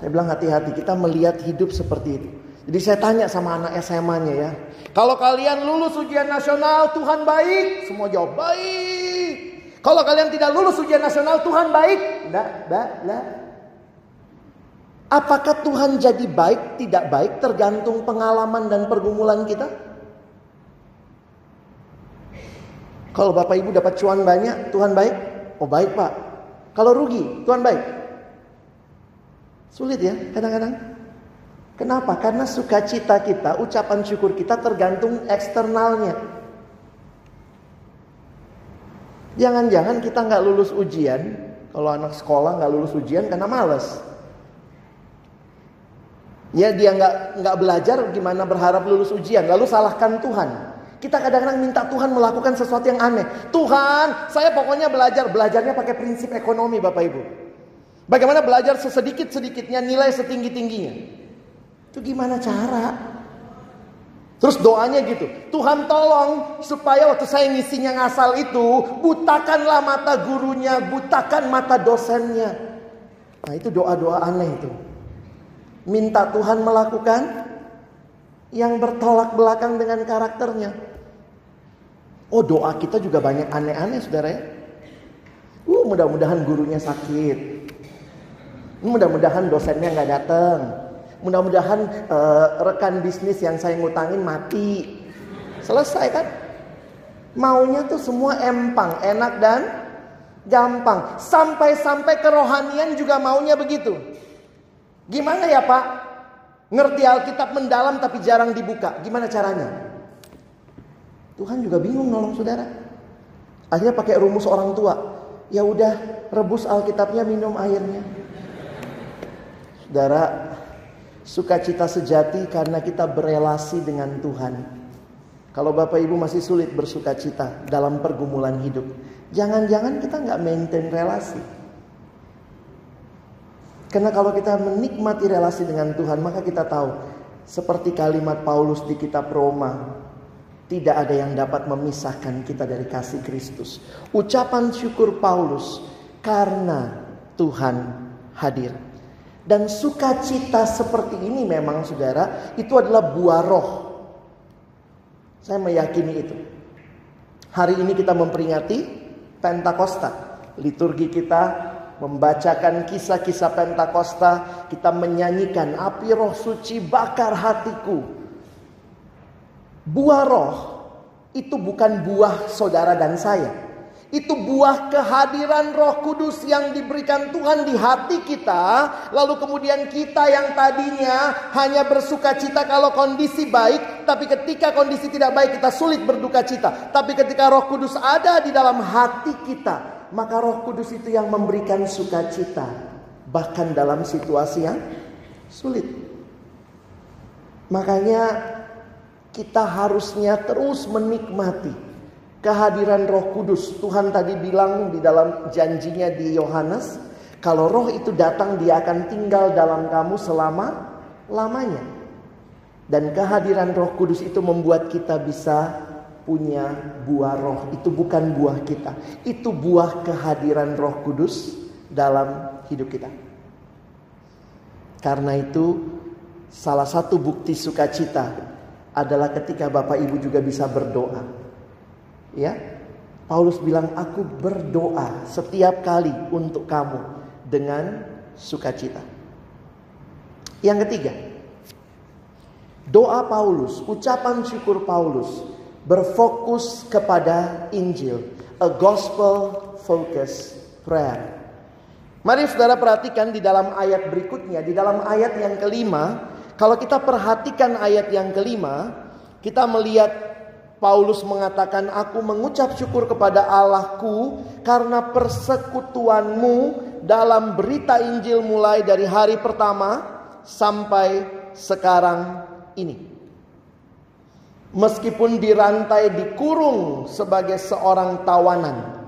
[0.00, 2.28] Saya bilang hati-hati kita melihat hidup seperti itu.
[2.72, 4.50] Jadi saya tanya sama anak SMA-nya ya.
[4.96, 7.84] Kalau kalian lulus ujian nasional, Tuhan baik.
[7.84, 9.34] Semua jawab baik.
[9.84, 12.32] Kalau kalian tidak lulus ujian nasional, Tuhan baik.
[12.32, 13.24] Enggak, enggak, enggak.
[15.12, 19.89] Apakah Tuhan jadi baik, tidak baik tergantung pengalaman dan pergumulan kita?
[23.10, 25.14] Kalau Bapak Ibu dapat cuan banyak, Tuhan baik?
[25.58, 26.12] Oh baik Pak.
[26.74, 27.82] Kalau rugi, Tuhan baik?
[29.70, 30.74] Sulit ya kadang-kadang.
[31.74, 32.12] Kenapa?
[32.20, 36.12] Karena sukacita kita, ucapan syukur kita tergantung eksternalnya.
[39.40, 41.38] Jangan-jangan kita nggak lulus ujian,
[41.72, 43.86] kalau anak sekolah nggak lulus ujian karena males.
[46.50, 50.69] Ya dia nggak nggak belajar gimana berharap lulus ujian, lalu salahkan Tuhan.
[51.00, 53.24] Kita kadang-kadang minta Tuhan melakukan sesuatu yang aneh.
[53.48, 57.22] Tuhan, saya pokoknya belajar, belajarnya pakai prinsip ekonomi Bapak Ibu.
[58.04, 60.94] Bagaimana belajar sesedikit-sedikitnya nilai setinggi-tingginya.
[61.88, 63.16] Itu gimana cara?
[64.40, 71.52] Terus doanya gitu, Tuhan tolong supaya waktu saya ngisinya ngasal itu, butakanlah mata gurunya, butakan
[71.52, 72.56] mata dosennya.
[73.44, 74.70] Nah itu doa-doa aneh itu.
[75.84, 77.20] Minta Tuhan melakukan
[78.52, 80.89] yang bertolak belakang dengan karakternya.
[82.30, 84.40] Oh doa kita juga banyak aneh-aneh saudara ya.
[85.66, 87.66] Uh, mudah-mudahan gurunya sakit.
[88.86, 90.58] Mudah-mudahan dosennya nggak datang.
[91.20, 95.02] Mudah-mudahan uh, rekan bisnis yang saya ngutangin mati.
[95.60, 96.26] Selesai kan?
[97.36, 99.60] Maunya tuh semua empang, enak dan
[100.46, 101.18] gampang.
[101.18, 103.98] Sampai-sampai kerohanian juga maunya begitu.
[105.10, 105.84] Gimana ya Pak?
[106.70, 109.02] Ngerti Alkitab mendalam tapi jarang dibuka.
[109.02, 109.89] Gimana caranya?
[111.40, 112.68] Tuhan juga bingung nolong saudara.
[113.72, 114.92] Akhirnya pakai rumus orang tua.
[115.48, 115.96] Ya udah
[116.28, 118.04] rebus Alkitabnya minum airnya.
[119.88, 120.52] Saudara,
[121.20, 124.66] Sukacita sejati karena kita berelasi dengan Tuhan.
[125.54, 128.88] Kalau Bapak Ibu masih sulit bersukacita dalam pergumulan hidup,
[129.30, 131.38] jangan-jangan kita nggak maintain relasi.
[133.94, 136.98] Karena kalau kita menikmati relasi dengan Tuhan, maka kita tahu
[137.46, 139.99] seperti kalimat Paulus di kitab Roma,
[140.70, 143.82] tidak ada yang dapat memisahkan kita dari kasih Kristus.
[144.14, 145.82] Ucapan syukur Paulus
[146.22, 148.06] karena Tuhan
[148.38, 148.70] hadir.
[149.42, 153.68] Dan sukacita seperti ini memang saudara itu adalah buah roh.
[155.42, 156.36] Saya meyakini itu.
[157.50, 159.02] Hari ini kita memperingati
[159.42, 160.38] Pentakosta.
[160.62, 161.42] Liturgi kita
[161.98, 164.32] membacakan kisah-kisah Pentakosta,
[164.70, 168.19] kita menyanyikan api roh suci bakar hatiku.
[169.90, 170.56] Buah roh
[171.34, 173.70] itu bukan buah saudara dan saya.
[174.10, 178.90] Itu buah kehadiran Roh Kudus yang diberikan Tuhan di hati kita.
[179.14, 185.30] Lalu kemudian kita yang tadinya hanya bersuka cita kalau kondisi baik, tapi ketika kondisi tidak
[185.30, 186.90] baik kita sulit berduka cita.
[186.90, 191.86] Tapi ketika Roh Kudus ada di dalam hati kita, maka Roh Kudus itu yang memberikan
[191.86, 192.66] sukacita
[193.30, 194.78] bahkan dalam situasi yang
[195.46, 195.86] sulit.
[197.70, 198.58] Makanya
[199.30, 201.90] kita harusnya terus menikmati
[202.40, 203.78] kehadiran Roh Kudus.
[203.78, 206.98] Tuhan tadi bilang di dalam janjinya di Yohanes,
[207.38, 210.66] kalau Roh itu datang dia akan tinggal dalam kamu selama
[211.30, 211.84] lamanya.
[212.90, 215.86] Dan kehadiran Roh Kudus itu membuat kita bisa
[216.26, 216.74] punya
[217.06, 217.60] buah roh.
[217.70, 219.22] Itu bukan buah kita.
[219.22, 221.54] Itu buah kehadiran Roh Kudus
[221.86, 223.06] dalam hidup kita.
[224.98, 225.86] Karena itu
[226.50, 228.49] salah satu bukti sukacita
[228.94, 231.22] adalah ketika Bapak Ibu juga bisa berdoa.
[232.34, 232.78] Ya.
[233.30, 236.98] Paulus bilang aku berdoa setiap kali untuk kamu
[237.46, 238.02] dengan
[238.34, 238.98] sukacita.
[240.66, 241.14] Yang ketiga,
[242.90, 245.46] doa Paulus, ucapan syukur Paulus
[245.86, 248.20] berfokus kepada Injil,
[248.58, 251.38] a gospel focus prayer.
[252.20, 256.28] Mari saudara perhatikan di dalam ayat berikutnya, di dalam ayat yang kelima,
[256.60, 258.92] kalau kita perhatikan ayat yang kelima,
[259.40, 260.12] kita melihat
[260.76, 266.56] Paulus mengatakan, Aku mengucap syukur kepada Allahku karena persekutuanmu
[267.08, 270.04] dalam berita Injil mulai dari hari pertama
[270.44, 271.24] sampai
[271.56, 272.44] sekarang
[272.76, 273.08] ini.
[274.76, 279.00] Meskipun dirantai dikurung sebagai seorang tawanan.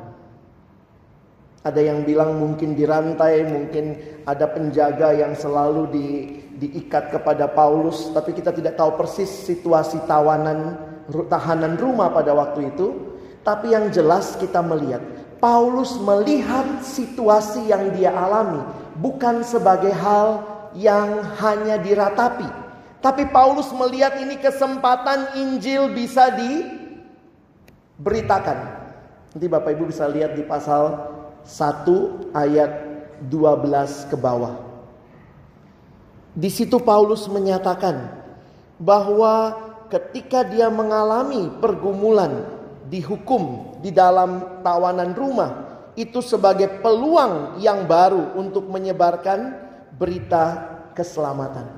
[1.69, 6.09] Ada yang bilang mungkin dirantai, mungkin ada penjaga yang selalu di,
[6.63, 8.15] diikat kepada Paulus.
[8.15, 10.79] Tapi kita tidak tahu persis situasi tawanan,
[11.27, 13.15] tahanan rumah pada waktu itu.
[13.43, 15.03] Tapi yang jelas kita melihat,
[15.43, 18.63] Paulus melihat situasi yang dia alami.
[19.03, 20.47] Bukan sebagai hal
[20.79, 22.63] yang hanya diratapi
[23.03, 26.31] tapi Paulus melihat ini kesempatan Injil bisa
[27.99, 28.59] diberitakan.
[29.35, 31.11] Nanti Bapak Ibu bisa lihat di pasal
[31.43, 32.71] 1 ayat
[33.27, 34.55] 12 ke bawah.
[36.33, 38.09] Di situ Paulus menyatakan
[38.81, 39.53] bahwa
[39.93, 42.49] ketika dia mengalami pergumulan
[42.89, 45.51] dihukum di dalam tawanan rumah
[45.93, 49.53] itu sebagai peluang yang baru untuk menyebarkan
[50.01, 51.69] berita keselamatan.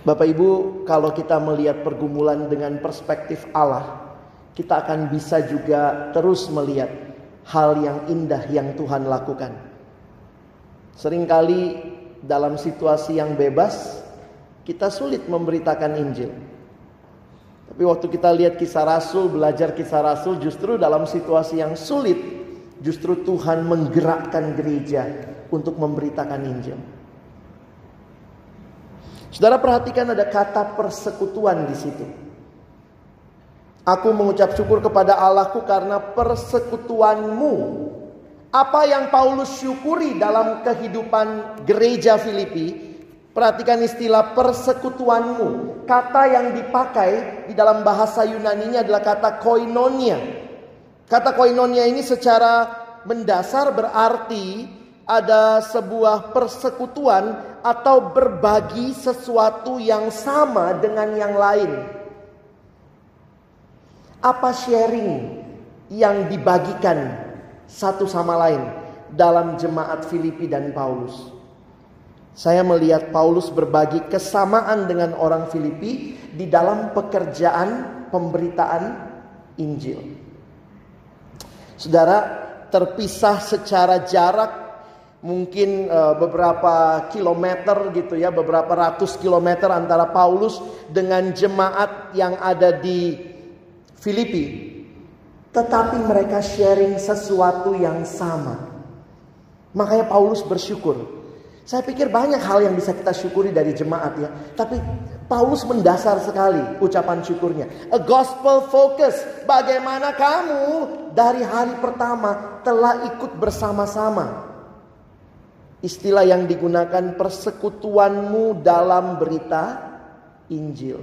[0.00, 4.16] Bapak Ibu, kalau kita melihat pergumulan dengan perspektif Allah,
[4.56, 6.88] kita akan bisa juga terus melihat
[7.44, 9.69] hal yang indah yang Tuhan lakukan.
[11.00, 11.80] Seringkali
[12.20, 14.04] dalam situasi yang bebas,
[14.68, 16.28] kita sulit memberitakan Injil.
[17.72, 22.20] Tapi waktu kita lihat kisah Rasul, belajar kisah Rasul, justru dalam situasi yang sulit,
[22.84, 25.08] justru Tuhan menggerakkan gereja
[25.48, 26.76] untuk memberitakan Injil.
[29.32, 32.04] Saudara perhatikan ada kata persekutuan di situ.
[33.88, 37.54] Aku mengucap syukur kepada Allahku karena persekutuanmu.
[38.50, 42.74] Apa yang Paulus syukuri dalam kehidupan gereja Filipi,
[43.30, 45.82] perhatikan istilah persekutuanmu.
[45.86, 50.18] Kata yang dipakai di dalam bahasa Yunani adalah kata koinonia.
[51.06, 52.66] Kata koinonia ini secara
[53.06, 54.66] mendasar berarti
[55.06, 61.70] ada sebuah persekutuan atau berbagi sesuatu yang sama dengan yang lain.
[64.18, 65.38] Apa sharing
[65.94, 67.29] yang dibagikan
[67.70, 68.66] satu sama lain
[69.14, 71.30] dalam jemaat Filipi dan Paulus?
[72.34, 78.84] Saya melihat Paulus berbagi kesamaan dengan orang Filipi di dalam pekerjaan pemberitaan
[79.58, 79.98] Injil.
[81.74, 82.18] Saudara,
[82.70, 84.52] terpisah secara jarak
[85.20, 92.72] mungkin uh, beberapa kilometer gitu ya, beberapa ratus kilometer antara Paulus dengan jemaat yang ada
[92.72, 93.20] di
[94.00, 94.69] Filipi.
[95.50, 98.70] Tetapi mereka sharing sesuatu yang sama.
[99.74, 101.18] Makanya Paulus bersyukur.
[101.66, 104.30] Saya pikir banyak hal yang bisa kita syukuri dari jemaat ya.
[104.58, 104.78] Tapi
[105.30, 107.66] Paulus mendasar sekali ucapan syukurnya.
[107.94, 109.22] A gospel focus.
[109.46, 110.62] Bagaimana kamu
[111.14, 114.50] dari hari pertama telah ikut bersama-sama
[115.80, 119.80] Istilah yang digunakan persekutuanmu dalam berita
[120.52, 121.00] Injil.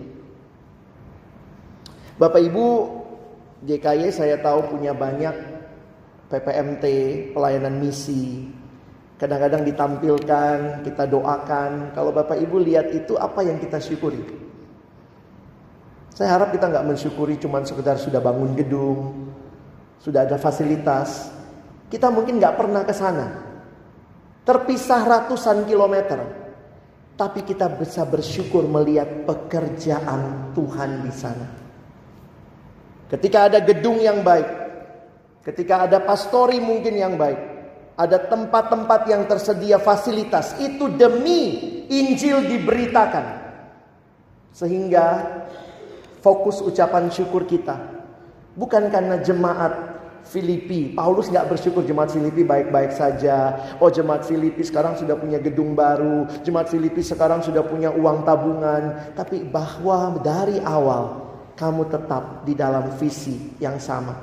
[2.22, 2.66] Bapak Ibu,
[3.66, 5.34] GKY saya tahu punya banyak
[6.30, 6.86] PPMT,
[7.34, 8.46] pelayanan misi.
[9.18, 11.96] Kadang-kadang ditampilkan, kita doakan.
[11.98, 14.22] Kalau Bapak Ibu lihat itu apa yang kita syukuri?
[16.14, 19.34] Saya harap kita nggak mensyukuri cuma sekedar sudah bangun gedung,
[20.02, 21.34] sudah ada fasilitas.
[21.90, 23.26] Kita mungkin nggak pernah ke sana.
[24.46, 26.46] Terpisah ratusan kilometer.
[27.18, 31.67] Tapi kita bisa bersyukur melihat pekerjaan Tuhan di sana.
[33.08, 34.48] Ketika ada gedung yang baik.
[35.48, 37.56] Ketika ada pastori mungkin yang baik.
[37.98, 40.54] ada tempat-tempat yang tersedia fasilitas.
[40.62, 41.58] Itu demi
[41.90, 43.26] Injil diberitakan.
[44.54, 45.26] Sehingga
[46.22, 47.74] fokus ucapan syukur kita.
[48.54, 49.98] Bukan karena jemaat
[50.30, 50.94] Filipi.
[50.94, 53.58] Paulus nggak bersyukur jemaat Filipi baik-baik saja.
[53.82, 56.30] Oh jemaat Filipi sekarang sudah punya gedung baru.
[56.46, 59.14] Jemaat Filipi sekarang sudah punya uang tabungan.
[59.18, 61.27] Tapi bahwa dari awal
[61.58, 64.14] kamu tetap di dalam visi yang sama.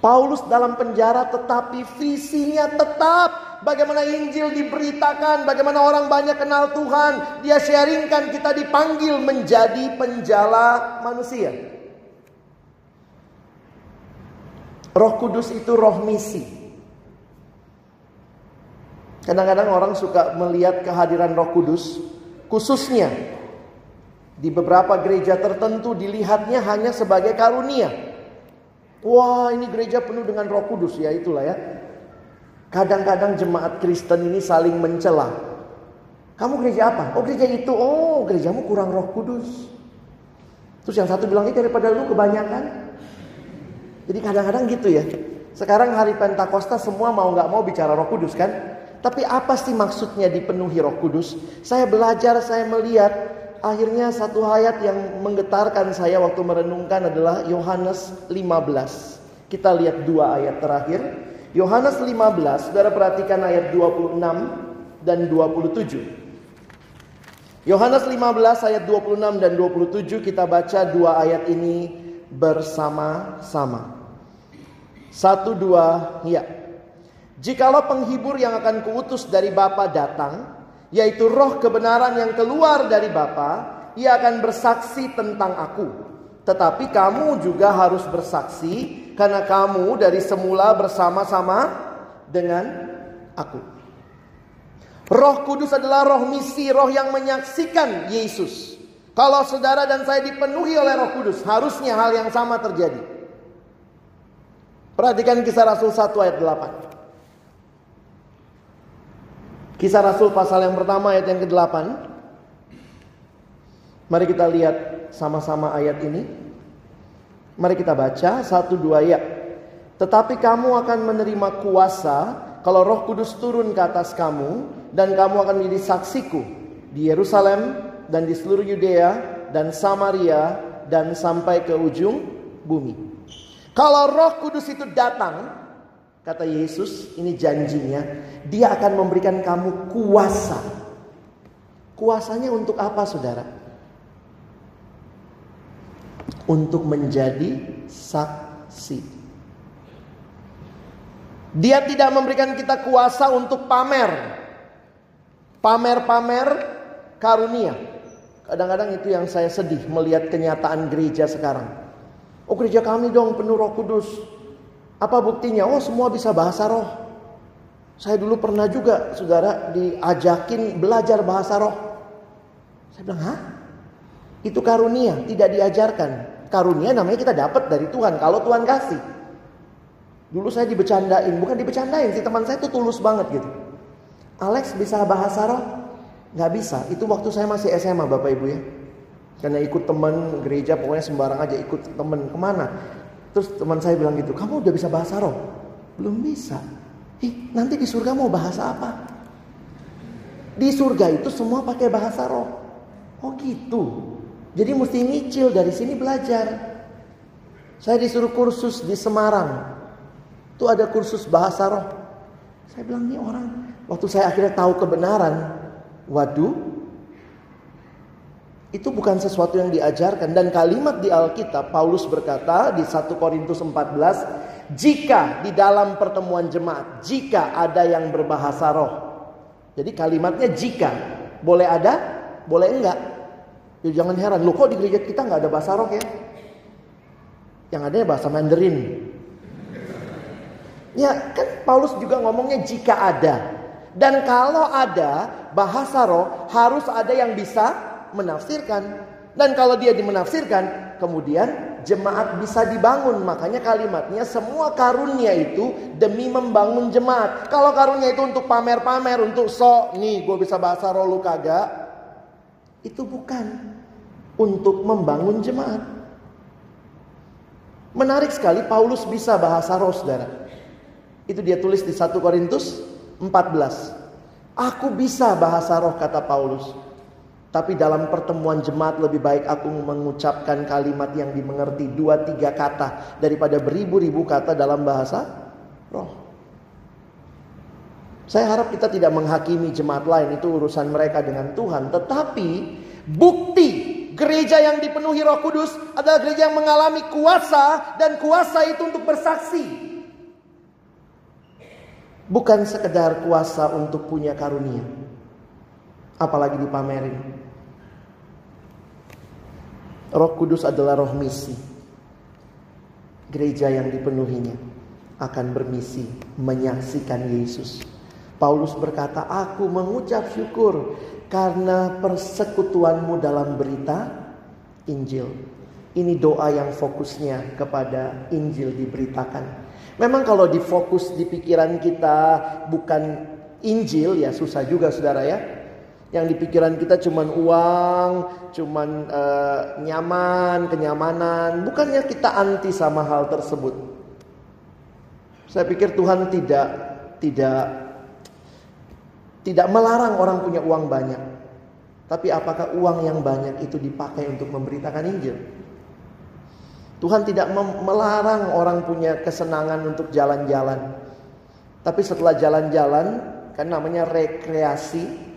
[0.00, 7.40] Paulus dalam penjara tetapi visinya tetap bagaimana Injil diberitakan, bagaimana orang banyak kenal Tuhan.
[7.40, 11.52] Dia sharingkan kita dipanggil menjadi penjala manusia.
[14.92, 16.44] Roh Kudus itu roh misi.
[19.24, 21.96] Kadang-kadang orang suka melihat kehadiran Roh Kudus,
[22.52, 23.08] khususnya
[24.44, 27.88] di beberapa gereja tertentu dilihatnya hanya sebagai karunia.
[29.00, 31.56] Wah ini gereja penuh dengan roh kudus ya itulah ya.
[32.68, 35.32] Kadang-kadang jemaat Kristen ini saling mencela.
[36.36, 37.16] Kamu gereja apa?
[37.16, 37.72] Oh gereja itu.
[37.72, 39.48] Oh gerejamu kurang roh kudus.
[40.84, 42.92] Terus yang satu bilang itu daripada lu kebanyakan.
[44.04, 45.08] Jadi kadang-kadang gitu ya.
[45.56, 48.52] Sekarang hari Pentakosta semua mau nggak mau bicara roh kudus kan.
[49.00, 51.32] Tapi apa sih maksudnya dipenuhi roh kudus?
[51.64, 59.48] Saya belajar, saya melihat akhirnya satu ayat yang menggetarkan saya waktu merenungkan adalah Yohanes 15.
[59.48, 61.00] Kita lihat dua ayat terakhir.
[61.56, 64.20] Yohanes 15, saudara perhatikan ayat 26
[65.06, 66.24] dan 27.
[67.64, 71.88] Yohanes 15 ayat 26 dan 27 kita baca dua ayat ini
[72.28, 74.04] bersama-sama.
[75.14, 76.42] Satu dua, ya.
[77.38, 80.53] Jikalau penghibur yang akan kuutus dari Bapa datang,
[80.94, 83.52] yaitu roh kebenaran yang keluar dari Bapa,
[83.98, 85.90] ia akan bersaksi tentang aku.
[86.46, 91.66] Tetapi kamu juga harus bersaksi karena kamu dari semula bersama-sama
[92.30, 92.94] dengan
[93.34, 93.58] aku.
[95.10, 98.78] Roh Kudus adalah roh misi, roh yang menyaksikan Yesus.
[99.18, 102.98] Kalau saudara dan saya dipenuhi oleh Roh Kudus, harusnya hal yang sama terjadi.
[104.94, 106.93] Perhatikan kisah Rasul 1 ayat 8.
[109.84, 111.74] Kisah Rasul pasal yang pertama ayat yang ke-8.
[114.08, 114.76] Mari kita lihat
[115.12, 116.24] sama-sama ayat ini.
[117.60, 119.20] Mari kita baca satu dua ayat.
[120.00, 122.18] Tetapi kamu akan menerima kuasa
[122.64, 126.40] kalau Roh Kudus turun ke atas kamu dan kamu akan menjadi saksiku
[126.88, 127.76] di Yerusalem
[128.08, 129.20] dan di seluruh Yudea
[129.52, 132.24] dan Samaria dan sampai ke ujung
[132.64, 132.96] bumi.
[133.76, 135.63] Kalau Roh Kudus itu datang,
[136.24, 138.00] Kata Yesus, ini janjinya,
[138.48, 140.56] dia akan memberikan kamu kuasa.
[141.92, 143.44] Kuasanya untuk apa saudara?
[146.48, 149.00] Untuk menjadi saksi.
[151.54, 154.10] Dia tidak memberikan kita kuasa untuk pamer.
[155.60, 156.48] Pamer-pamer
[157.20, 157.76] karunia.
[158.48, 161.68] Kadang-kadang itu yang saya sedih melihat kenyataan gereja sekarang.
[162.48, 164.33] Oh gereja kami dong penuh roh kudus.
[165.04, 165.68] Apa buktinya?
[165.68, 166.88] Oh semua bisa bahasa roh.
[168.00, 171.74] Saya dulu pernah juga saudara diajakin belajar bahasa roh.
[172.96, 173.38] Saya bilang, hah?
[174.40, 176.10] Itu karunia, tidak diajarkan.
[176.48, 179.00] Karunia namanya kita dapat dari Tuhan, kalau Tuhan kasih.
[180.32, 183.48] Dulu saya dibecandain, bukan dibecandain sih teman saya itu tulus banget gitu.
[184.42, 185.62] Alex bisa bahasa roh?
[186.34, 188.58] Gak bisa, itu waktu saya masih SMA Bapak Ibu ya.
[189.38, 192.66] Karena ikut teman gereja pokoknya sembarang aja ikut teman ke mana.
[193.34, 195.34] Terus teman saya bilang gitu, kamu udah bisa bahasa roh?
[195.98, 196.62] Belum bisa.
[197.18, 198.90] Ih, nanti di surga mau bahasa apa?
[200.54, 202.46] Di surga itu semua pakai bahasa roh.
[203.18, 204.14] Oh gitu.
[204.54, 206.78] Jadi mesti nyicil dari sini belajar.
[207.82, 209.74] Saya disuruh kursus di Semarang.
[210.54, 211.86] Itu ada kursus bahasa roh.
[212.70, 215.58] Saya bilang nih orang, waktu saya akhirnya tahu kebenaran,
[216.06, 216.73] waduh,
[218.74, 220.34] itu bukan sesuatu yang diajarkan.
[220.34, 227.06] Dan kalimat di Alkitab Paulus berkata di 1 Korintus 14 jika di dalam pertemuan jemaat
[227.06, 228.92] jika ada yang berbahasa roh.
[229.78, 230.90] Jadi kalimatnya jika.
[231.38, 231.94] Boleh ada
[232.50, 232.98] boleh enggak?
[233.86, 234.42] Ya, jangan heran.
[234.42, 236.02] Lu kok di gereja kita nggak ada bahasa roh ya?
[237.70, 238.76] Yang ada bahasa Mandarin.
[240.98, 243.54] Ya kan Paulus juga ngomongnya jika ada.
[243.94, 249.02] Dan kalau ada bahasa roh harus ada yang bisa menafsirkan.
[249.34, 253.20] Dan kalau dia dimenafsirkan, kemudian jemaat bisa dibangun.
[253.26, 257.50] Makanya kalimatnya semua karunia itu demi membangun jemaat.
[257.50, 261.66] Kalau karunia itu untuk pamer-pamer, untuk sok, nih gue bisa bahasa roh lu kagak.
[262.86, 263.74] Itu bukan
[264.38, 265.82] untuk membangun jemaat.
[267.94, 270.46] Menarik sekali Paulus bisa bahasa roh saudara.
[271.30, 272.82] Itu dia tulis di 1 Korintus
[273.22, 273.30] 14.
[274.54, 276.74] Aku bisa bahasa roh kata Paulus.
[277.54, 283.62] Tapi dalam pertemuan jemaat lebih baik aku mengucapkan kalimat yang dimengerti dua tiga kata daripada
[283.62, 285.54] beribu-ribu kata dalam bahasa
[285.94, 286.10] roh.
[288.26, 292.50] Saya harap kita tidak menghakimi jemaat lain itu urusan mereka dengan Tuhan, tetapi
[293.14, 293.70] bukti
[294.18, 299.62] gereja yang dipenuhi Roh Kudus adalah gereja yang mengalami kuasa dan kuasa itu untuk bersaksi.
[302.26, 304.82] Bukan sekedar kuasa untuk punya karunia.
[306.16, 307.43] Apalagi dipamerin.
[310.14, 311.50] Roh Kudus adalah roh misi.
[313.34, 314.54] Gereja yang dipenuhinya
[315.18, 316.06] akan bermisi
[316.38, 317.82] menyaksikan Yesus.
[318.38, 320.94] Paulus berkata, "Aku mengucap syukur
[321.26, 324.30] karena persekutuanmu dalam berita
[324.86, 325.26] Injil."
[325.94, 329.66] Ini doa yang fokusnya kepada Injil diberitakan.
[329.98, 332.18] Memang kalau difokus di pikiran kita
[332.70, 333.02] bukan
[333.62, 335.38] Injil ya susah juga saudara ya.
[336.14, 338.10] Yang di pikiran kita cuman uang,
[338.54, 341.66] cuman uh, nyaman, kenyamanan.
[341.66, 343.74] Bukannya kita anti sama hal tersebut.
[345.50, 346.66] Saya pikir Tuhan tidak
[347.18, 347.62] tidak
[349.42, 351.22] tidak melarang orang punya uang banyak.
[352.06, 355.36] Tapi apakah uang yang banyak itu dipakai untuk memberitakan Injil?
[357.02, 357.52] Tuhan tidak
[357.84, 360.94] melarang orang punya kesenangan untuk jalan-jalan.
[361.84, 363.06] Tapi setelah jalan-jalan,
[363.52, 365.33] kan namanya rekreasi.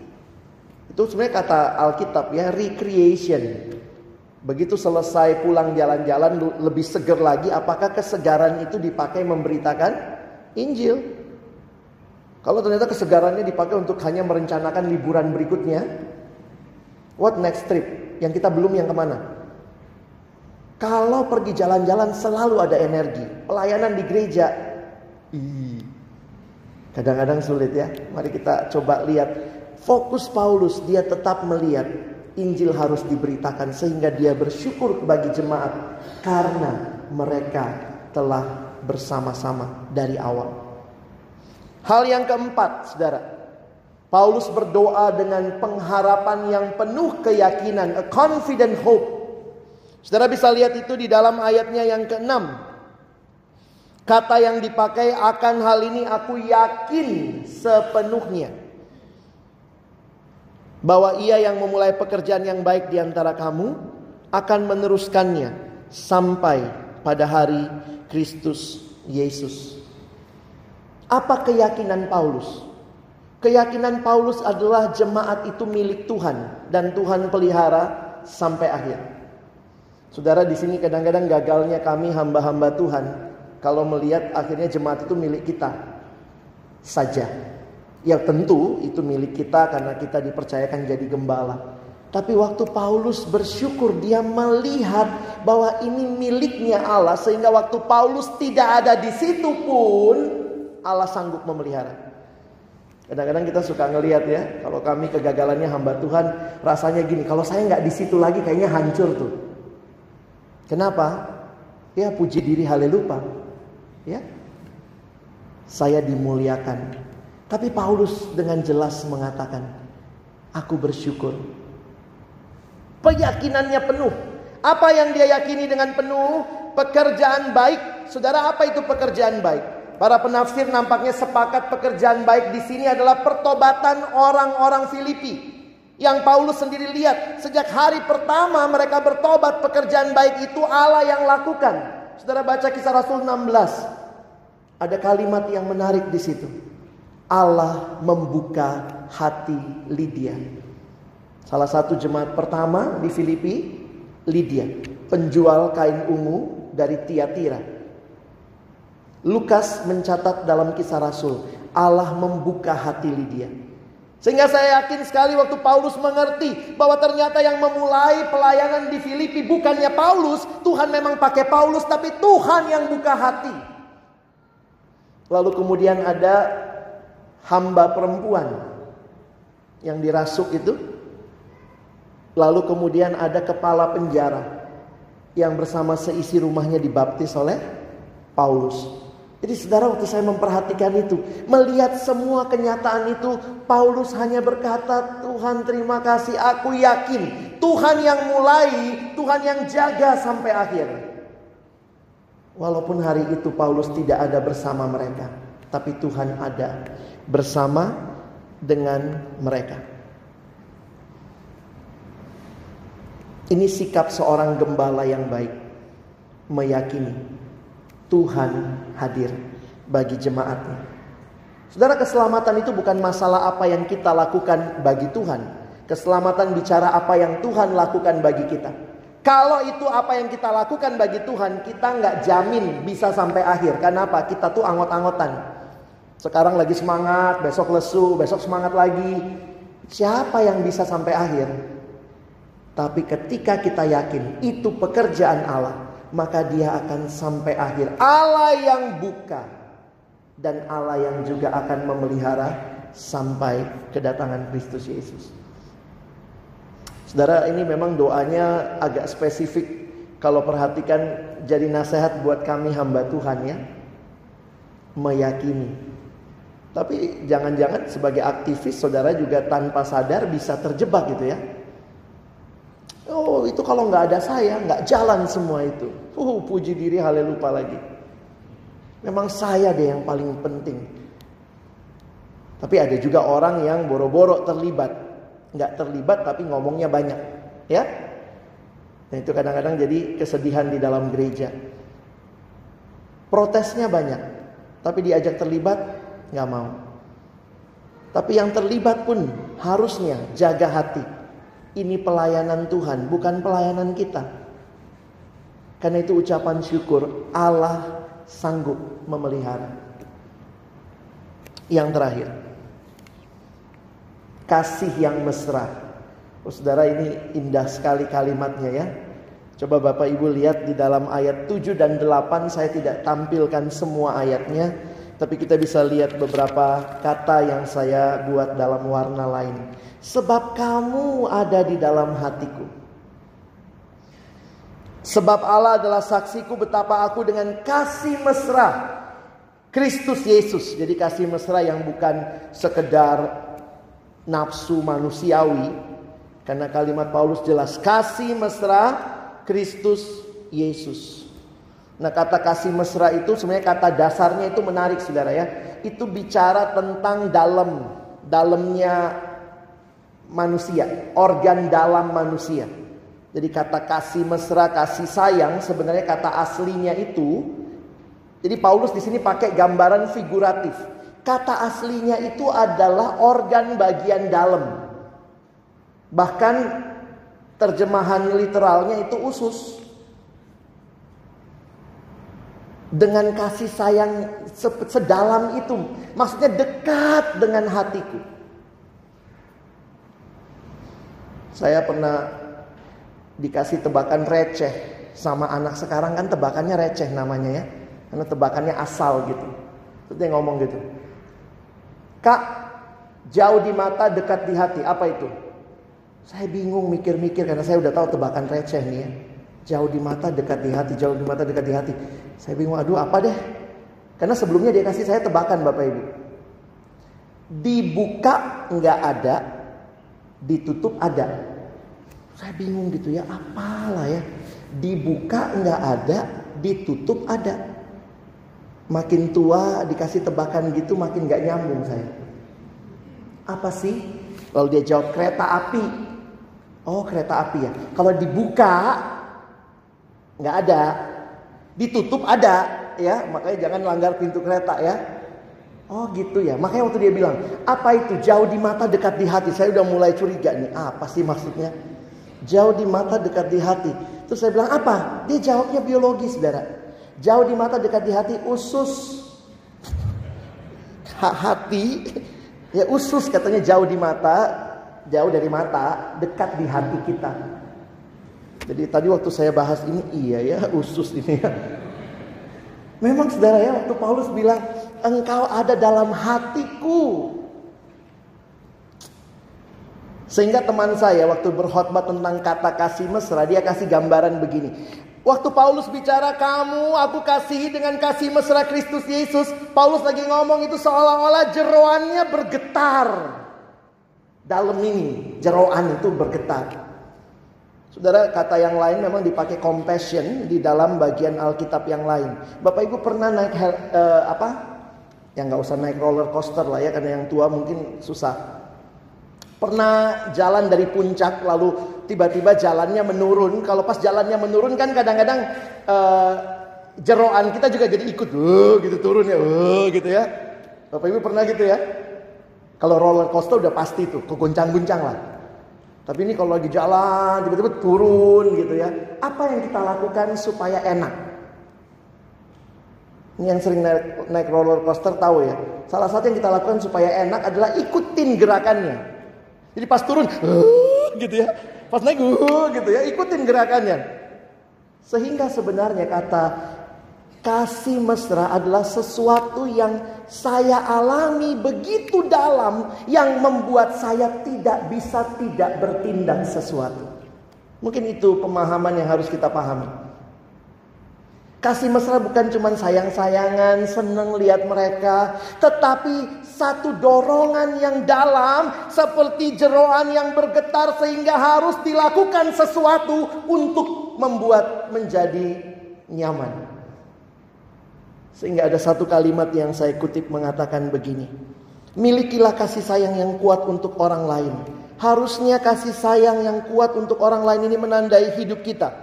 [0.87, 3.73] Itu sebenarnya kata Alkitab ya, recreation.
[4.47, 9.91] Begitu selesai pulang jalan-jalan lebih seger lagi, apakah kesegaran itu dipakai memberitakan
[10.55, 11.03] Injil?
[12.45, 15.83] Kalau ternyata kesegarannya dipakai untuk hanya merencanakan liburan berikutnya,
[17.19, 17.83] what next trip?
[18.23, 19.19] Yang kita belum yang ke mana?
[20.79, 23.25] Kalau pergi jalan-jalan selalu ada energi.
[23.49, 24.47] Pelayanan di gereja,
[26.95, 27.91] kadang-kadang sulit ya.
[28.15, 29.46] Mari kita coba lihat.
[29.87, 31.87] Fokus Paulus, dia tetap melihat
[32.35, 37.65] Injil harus diberitakan sehingga dia bersyukur bagi jemaat karena mereka
[38.11, 40.51] telah bersama-sama dari awal.
[41.87, 43.21] Hal yang keempat, saudara.
[44.11, 49.07] Paulus berdoa dengan pengharapan yang penuh keyakinan, a confident hope.
[50.03, 52.59] Saudara bisa lihat itu di dalam ayatnya yang keenam.
[54.03, 58.66] Kata yang dipakai akan hal ini aku yakin sepenuhnya.
[60.85, 63.73] Bahwa ia yang memulai pekerjaan yang baik di antara kamu
[64.29, 65.49] akan meneruskannya
[65.89, 66.63] sampai
[67.01, 67.65] pada hari
[68.11, 69.79] Kristus Yesus.
[71.07, 72.67] Apa keyakinan Paulus?
[73.39, 78.99] Keyakinan Paulus adalah jemaat itu milik Tuhan dan Tuhan pelihara sampai akhir.
[80.11, 83.05] Saudara di sini kadang-kadang gagalnya kami hamba-hamba Tuhan
[83.61, 85.69] kalau melihat akhirnya jemaat itu milik kita
[86.83, 87.27] saja.
[88.05, 91.77] Ya tentu itu milik kita karena kita dipercayakan jadi gembala.
[92.07, 95.11] Tapi waktu Paulus bersyukur dia melihat
[95.43, 100.15] bahwa ini miliknya Allah sehingga waktu Paulus tidak ada di situ pun
[100.87, 102.07] Allah sanggup memelihara.
[103.07, 106.25] Kadang-kadang kita suka ngelihat ya, kalau kami kegagalannya hamba Tuhan,
[106.59, 109.31] rasanya gini, kalau saya nggak di situ lagi kayaknya hancur tuh.
[110.67, 111.23] Kenapa?
[111.95, 113.19] Ya puji diri haleluya.
[114.03, 114.19] Ya.
[115.67, 117.06] Saya dimuliakan.
[117.47, 119.63] Tapi Paulus dengan jelas mengatakan,
[120.51, 121.31] aku bersyukur.
[122.99, 124.11] Keyakinannya penuh.
[124.59, 126.43] Apa yang dia yakini dengan penuh?
[126.75, 128.11] Pekerjaan baik.
[128.11, 129.63] Saudara, apa itu pekerjaan baik?
[129.95, 135.55] Para penafsir nampaknya sepakat pekerjaan baik di sini adalah pertobatan orang-orang Filipi.
[135.97, 141.73] Yang Paulus sendiri lihat sejak hari pertama mereka bertobat pekerjaan baik itu Allah yang lakukan.
[142.21, 144.77] Saudara baca kisah Rasul 16.
[144.77, 146.66] Ada kalimat yang menarik di situ.
[147.27, 149.59] Allah membuka hati
[149.91, 150.35] Lydia.
[151.43, 153.83] Salah satu jemaat pertama di Filipi,
[154.27, 154.67] Lydia,
[155.11, 157.59] penjual kain ungu dari Tiatira.
[159.27, 161.43] Lukas mencatat dalam kisah Rasul,
[161.75, 163.47] Allah membuka hati Lydia.
[164.17, 169.93] Sehingga saya yakin sekali waktu Paulus mengerti bahwa ternyata yang memulai pelayanan di Filipi bukannya
[169.93, 173.55] Paulus, Tuhan memang pakai Paulus tapi Tuhan yang buka hati.
[175.27, 176.66] Lalu kemudian ada
[177.47, 178.47] hamba perempuan
[179.81, 180.75] yang dirasuk itu.
[182.37, 184.69] Lalu kemudian ada kepala penjara
[185.33, 187.57] yang bersama seisi rumahnya dibaptis oleh
[188.37, 189.07] Paulus.
[189.41, 193.37] Jadi saudara waktu saya memperhatikan itu, melihat semua kenyataan itu,
[193.69, 198.69] Paulus hanya berkata, Tuhan terima kasih, aku yakin Tuhan yang mulai,
[199.13, 200.87] Tuhan yang jaga sampai akhir.
[202.57, 205.29] Walaupun hari itu Paulus tidak ada bersama mereka,
[205.69, 206.89] tapi Tuhan ada.
[207.27, 207.93] Bersama
[208.63, 209.77] dengan mereka.
[213.47, 215.51] Ini sikap seorang gembala yang baik,
[216.51, 217.15] meyakini
[218.11, 218.51] Tuhan
[218.99, 219.31] hadir
[219.87, 220.83] bagi jemaatnya.
[221.71, 225.67] Saudara, keselamatan itu bukan masalah apa yang kita lakukan bagi Tuhan.
[225.87, 228.71] Keselamatan bicara apa yang Tuhan lakukan bagi kita.
[229.23, 233.79] Kalau itu apa yang kita lakukan bagi Tuhan, kita nggak jamin bisa sampai akhir.
[233.79, 234.23] Kenapa?
[234.27, 235.56] Kita tuh angot-angotan.
[236.17, 239.21] Sekarang lagi semangat, besok lesu, besok semangat lagi.
[239.87, 241.47] Siapa yang bisa sampai akhir?
[242.73, 247.97] Tapi ketika kita yakin itu pekerjaan Allah, maka dia akan sampai akhir.
[248.01, 249.45] Allah yang buka
[250.37, 252.53] dan Allah yang juga akan memelihara
[252.93, 255.33] sampai kedatangan Kristus Yesus.
[257.09, 259.65] Saudara, ini memang doanya agak spesifik.
[260.17, 260.99] Kalau perhatikan
[261.45, 263.57] jadi nasihat buat kami hamba Tuhan ya.
[264.97, 265.96] Meyakini.
[266.77, 271.37] Tapi jangan-jangan sebagai aktivis saudara juga tanpa sadar bisa terjebak gitu ya.
[273.09, 275.89] Oh itu kalau nggak ada saya nggak jalan semua itu.
[276.13, 277.81] Uh puji diri haleluya lagi.
[279.01, 280.77] Memang saya deh yang paling penting.
[282.61, 284.93] Tapi ada juga orang yang boro-boro terlibat.
[285.57, 287.19] Nggak terlibat tapi ngomongnya banyak.
[287.73, 287.89] Ya.
[289.09, 291.49] Nah itu kadang-kadang jadi kesedihan di dalam gereja.
[293.33, 294.21] Protesnya banyak.
[294.85, 295.96] Tapi diajak terlibat
[296.31, 296.69] nggak mau.
[298.15, 299.29] Tapi yang terlibat pun
[299.61, 301.03] harusnya jaga hati.
[301.77, 304.25] Ini pelayanan Tuhan, bukan pelayanan kita.
[305.77, 309.69] Karena itu ucapan syukur Allah sanggup memelihara.
[311.69, 312.29] Yang terakhir,
[314.49, 315.67] kasih yang mesra.
[316.41, 318.85] Oh, saudara ini indah sekali kalimatnya ya.
[319.57, 324.73] Coba Bapak Ibu lihat di dalam ayat 7 dan 8 saya tidak tampilkan semua ayatnya.
[325.17, 329.57] Tapi kita bisa lihat beberapa kata yang saya buat dalam warna lain.
[329.97, 332.69] Sebab kamu ada di dalam hatiku.
[335.01, 338.97] Sebab Allah adalah saksiku betapa aku dengan kasih mesra
[339.73, 340.77] Kristus Yesus.
[340.77, 342.21] Jadi kasih mesra yang bukan
[342.53, 343.41] sekedar
[344.29, 345.73] nafsu manusiawi.
[346.45, 348.95] Karena kalimat Paulus jelas kasih mesra
[349.49, 350.05] Kristus
[350.53, 351.26] Yesus.
[351.97, 355.45] Nah kata kasih mesra itu sebenarnya kata dasarnya itu menarik saudara ya.
[355.81, 357.89] Itu bicara tentang dalam,
[358.29, 359.17] dalamnya
[360.29, 362.69] manusia, organ dalam manusia.
[363.33, 367.45] Jadi kata kasih mesra, kasih sayang sebenarnya kata aslinya itu.
[368.45, 370.77] Jadi Paulus di sini pakai gambaran figuratif.
[371.25, 374.85] Kata aslinya itu adalah organ bagian dalam.
[376.13, 376.55] Bahkan
[377.57, 379.86] terjemahan literalnya itu usus.
[382.93, 384.11] Dengan kasih sayang
[384.87, 385.75] sedalam itu.
[386.15, 388.19] Maksudnya dekat dengan hatiku.
[391.51, 392.31] Saya pernah
[393.41, 394.71] dikasih tebakan receh
[395.17, 397.63] sama anak sekarang kan tebakannya receh namanya ya.
[398.07, 399.47] Karena tebakannya asal gitu.
[400.07, 400.79] Terus dia ngomong gitu.
[402.23, 402.41] Kak,
[403.35, 404.81] jauh di mata dekat di hati.
[404.85, 405.27] Apa itu?
[406.27, 409.09] Saya bingung mikir-mikir karena saya udah tahu tebakan receh nih ya.
[409.67, 411.93] Jauh di mata dekat di hati, jauh di mata dekat di hati.
[412.39, 413.37] Saya bingung, aduh apa deh?
[414.15, 416.03] Karena sebelumnya dia kasih saya tebakan Bapak Ibu.
[417.59, 419.35] Dibuka nggak ada,
[420.39, 421.43] ditutup ada.
[422.39, 424.23] Saya bingung gitu ya, apalah ya.
[424.79, 426.17] Dibuka nggak ada,
[426.63, 427.75] ditutup ada.
[428.87, 432.07] Makin tua dikasih tebakan gitu makin nggak nyambung saya.
[433.43, 433.99] Apa sih?
[434.55, 435.83] Lalu dia jawab kereta api.
[436.87, 437.71] Oh kereta api ya.
[437.91, 438.75] Kalau dibuka
[440.37, 440.81] nggak ada,
[441.77, 442.55] ditutup ada,
[442.97, 444.95] ya makanya jangan langgar pintu kereta ya.
[445.87, 449.55] Oh gitu ya, makanya waktu dia bilang apa itu jauh di mata dekat di hati,
[449.55, 451.71] saya udah mulai curiga nih apa sih maksudnya?
[452.43, 453.91] Jauh di mata dekat di hati.
[454.27, 455.23] Terus saya bilang apa?
[455.31, 456.67] Dia jawabnya biologis, saudara.
[457.23, 459.23] Jauh di mata dekat di hati usus
[461.17, 462.05] hati
[462.75, 464.53] ya usus katanya jauh di mata
[465.09, 467.31] jauh dari mata dekat di hati kita
[468.67, 471.51] jadi tadi waktu saya bahas ini iya ya usus ini ya.
[472.99, 474.59] Memang saudara ya waktu Paulus bilang
[475.05, 477.31] engkau ada dalam hatiku.
[480.27, 484.75] Sehingga teman saya waktu berkhotbah tentang kata kasih mesra dia kasih gambaran begini.
[485.23, 489.47] Waktu Paulus bicara kamu aku kasihi dengan kasih mesra Kristus Yesus.
[489.71, 493.07] Paulus lagi ngomong itu seolah-olah jeroannya bergetar.
[494.43, 496.86] Dalam ini jeroan itu bergetar.
[497.97, 502.29] Saudara, kata yang lain memang dipakai compassion di dalam bagian Alkitab yang lain.
[502.61, 504.49] Bapak Ibu pernah naik uh, apa?
[505.33, 508.37] Yang nggak usah naik roller coaster lah ya, karena yang tua mungkin susah.
[509.57, 511.73] Pernah jalan dari puncak lalu
[512.05, 513.65] tiba-tiba jalannya menurun.
[513.65, 515.49] Kalau pas jalannya menurun kan kadang-kadang
[515.89, 516.33] uh,
[517.01, 520.29] jeroan kita juga jadi ikut, uh, gitu turun ya, uh, gitu ya.
[520.93, 521.81] Bapak Ibu pernah gitu ya?
[522.77, 525.17] Kalau roller coaster udah pasti tuh, kegoncang-goncang lah.
[526.07, 528.87] Tapi ini kalau lagi jalan tiba-tiba turun gitu ya.
[529.19, 531.11] Apa yang kita lakukan supaya enak?
[533.37, 535.55] Ini yang sering naik, naik roller coaster tahu ya.
[535.91, 538.97] Salah satu yang kita lakukan supaya enak adalah ikutin gerakannya.
[539.75, 540.25] Jadi pas turun,
[541.19, 541.53] gitu ya.
[541.91, 542.17] Pas naik,
[542.71, 543.01] gitu ya.
[543.11, 543.97] Ikutin gerakannya.
[545.03, 546.43] Sehingga sebenarnya kata
[547.47, 555.79] kasih mesra adalah sesuatu yang saya alami begitu dalam yang membuat saya tidak bisa tidak
[555.79, 557.07] bertindak sesuatu.
[557.79, 559.87] Mungkin itu pemahaman yang harus kita pahami.
[561.63, 565.39] Kasih mesra bukan cuma sayang-sayangan, seneng lihat mereka.
[565.63, 574.91] Tetapi satu dorongan yang dalam seperti jeroan yang bergetar sehingga harus dilakukan sesuatu untuk membuat
[574.91, 575.63] menjadi
[576.11, 576.76] nyaman.
[578.37, 581.25] Sehingga ada satu kalimat yang saya kutip mengatakan begini.
[581.97, 584.53] Milikilah kasih sayang yang kuat untuk orang lain.
[585.01, 588.93] Harusnya kasih sayang yang kuat untuk orang lain ini menandai hidup kita.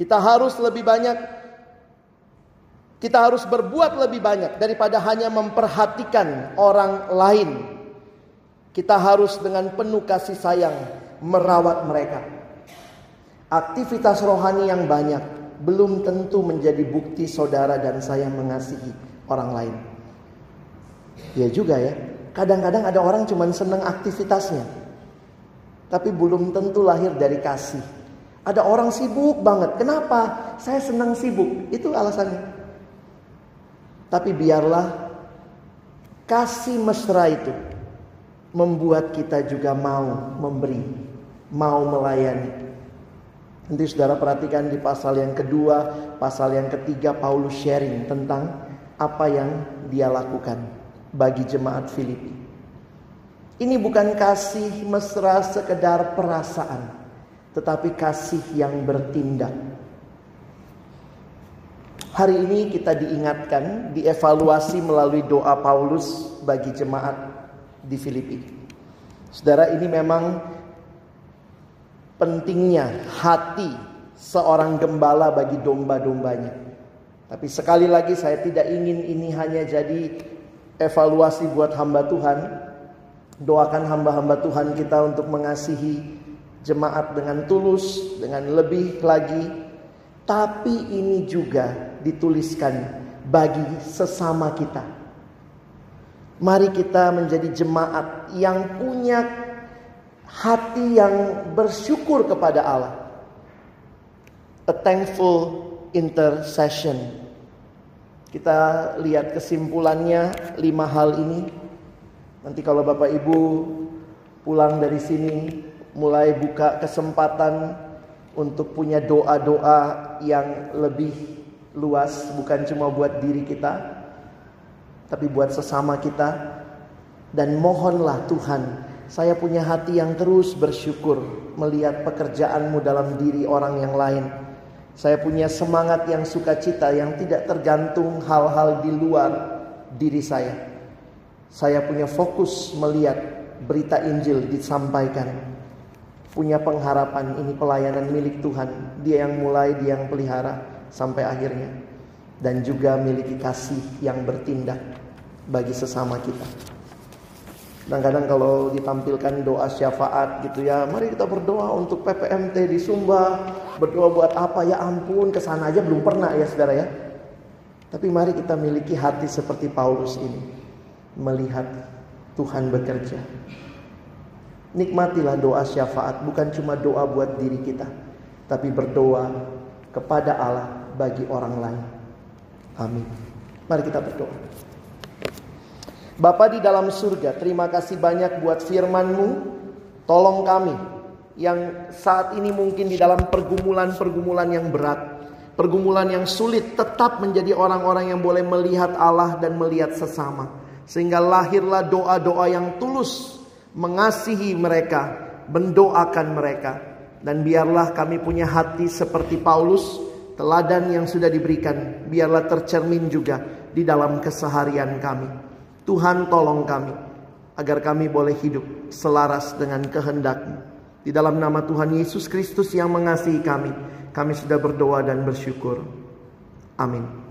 [0.00, 1.36] Kita harus lebih banyak
[2.98, 7.50] kita harus berbuat lebih banyak daripada hanya memperhatikan orang lain.
[8.72, 10.74] Kita harus dengan penuh kasih sayang
[11.20, 12.24] merawat mereka.
[13.52, 15.20] Aktivitas rohani yang banyak
[15.62, 18.94] belum tentu menjadi bukti saudara dan saya mengasihi
[19.26, 19.74] orang lain.
[21.34, 21.94] Ya juga ya.
[22.30, 24.62] Kadang-kadang ada orang cuma senang aktivitasnya.
[25.88, 27.82] Tapi belum tentu lahir dari kasih.
[28.46, 29.74] Ada orang sibuk banget.
[29.80, 30.54] Kenapa?
[30.62, 31.68] Saya senang sibuk.
[31.74, 32.38] Itu alasannya.
[34.08, 35.10] Tapi biarlah
[36.24, 37.52] kasih mesra itu
[38.56, 40.80] membuat kita juga mau memberi,
[41.52, 42.67] mau melayani.
[43.68, 48.48] Nanti saudara perhatikan di pasal yang kedua, pasal yang ketiga Paulus sharing tentang
[48.96, 49.50] apa yang
[49.92, 50.56] dia lakukan
[51.12, 52.32] bagi jemaat Filipi.
[53.58, 56.96] Ini bukan kasih mesra sekedar perasaan,
[57.52, 59.52] tetapi kasih yang bertindak
[62.18, 67.14] Hari ini kita diingatkan, dievaluasi melalui doa Paulus bagi jemaat
[67.86, 68.42] di Filipi.
[69.30, 70.42] Saudara, ini memang
[72.18, 73.70] pentingnya hati
[74.18, 76.52] seorang gembala bagi domba-dombanya.
[77.30, 80.10] Tapi sekali lagi saya tidak ingin ini hanya jadi
[80.82, 82.38] evaluasi buat hamba Tuhan.
[83.38, 86.02] Doakan hamba-hamba Tuhan kita untuk mengasihi
[86.66, 89.70] jemaat dengan tulus, dengan lebih lagi.
[90.26, 92.98] Tapi ini juga dituliskan
[93.30, 94.82] bagi sesama kita.
[96.38, 99.47] Mari kita menjadi jemaat yang punya
[100.28, 102.94] hati yang bersyukur kepada Allah.
[104.68, 105.64] A thankful
[105.96, 107.24] intercession.
[108.28, 111.48] Kita lihat kesimpulannya lima hal ini.
[112.44, 113.40] Nanti kalau Bapak Ibu
[114.44, 115.64] pulang dari sini
[115.96, 117.74] mulai buka kesempatan
[118.36, 121.10] untuk punya doa-doa yang lebih
[121.74, 123.98] luas bukan cuma buat diri kita
[125.10, 126.62] tapi buat sesama kita
[127.34, 131.16] dan mohonlah Tuhan saya punya hati yang terus bersyukur
[131.56, 134.24] melihat pekerjaanmu dalam diri orang yang lain.
[134.92, 139.32] Saya punya semangat yang sukacita yang tidak tergantung hal-hal di luar
[139.96, 140.52] diri saya.
[141.48, 143.16] Saya punya fokus melihat
[143.64, 145.56] berita Injil disampaikan.
[146.28, 149.00] Punya pengharapan ini pelayanan milik Tuhan.
[149.00, 151.72] Dia yang mulai dia yang pelihara sampai akhirnya.
[152.44, 154.78] Dan juga miliki kasih yang bertindak
[155.48, 156.77] bagi sesama kita.
[157.88, 163.48] Kadang-kadang kalau ditampilkan doa syafaat gitu ya, mari kita berdoa untuk PPMT di Sumba,
[163.80, 166.86] berdoa buat apa ya ampun, ke sana aja belum pernah ya saudara ya.
[167.88, 170.36] Tapi mari kita miliki hati seperti Paulus ini,
[171.16, 171.64] melihat
[172.36, 173.24] Tuhan bekerja.
[174.76, 177.88] Nikmatilah doa syafaat, bukan cuma doa buat diri kita,
[178.52, 179.32] tapi berdoa
[179.96, 181.82] kepada Allah bagi orang lain.
[182.76, 183.08] Amin.
[183.64, 184.47] Mari kita berdoa.
[186.18, 189.28] Bapa di dalam surga, terima kasih banyak buat firman-Mu.
[190.02, 190.74] Tolong kami
[191.38, 194.98] yang saat ini mungkin di dalam pergumulan-pergumulan yang berat,
[195.54, 200.58] pergumulan yang sulit tetap menjadi orang-orang yang boleh melihat Allah dan melihat sesama.
[200.90, 203.38] Sehingga lahirlah doa-doa yang tulus
[203.78, 205.14] mengasihi mereka,
[205.46, 206.72] mendoakan mereka.
[207.22, 210.08] Dan biarlah kami punya hati seperti Paulus
[210.38, 213.42] Teladan yang sudah diberikan biarlah tercermin juga
[213.74, 215.47] di dalam keseharian kami.
[215.88, 216.92] Tuhan tolong kami
[217.56, 220.56] agar kami boleh hidup selaras dengan kehendak-Mu.
[221.00, 223.72] Di dalam nama Tuhan Yesus Kristus yang mengasihi kami,
[224.12, 225.80] kami sudah berdoa dan bersyukur.
[226.76, 227.27] Amin.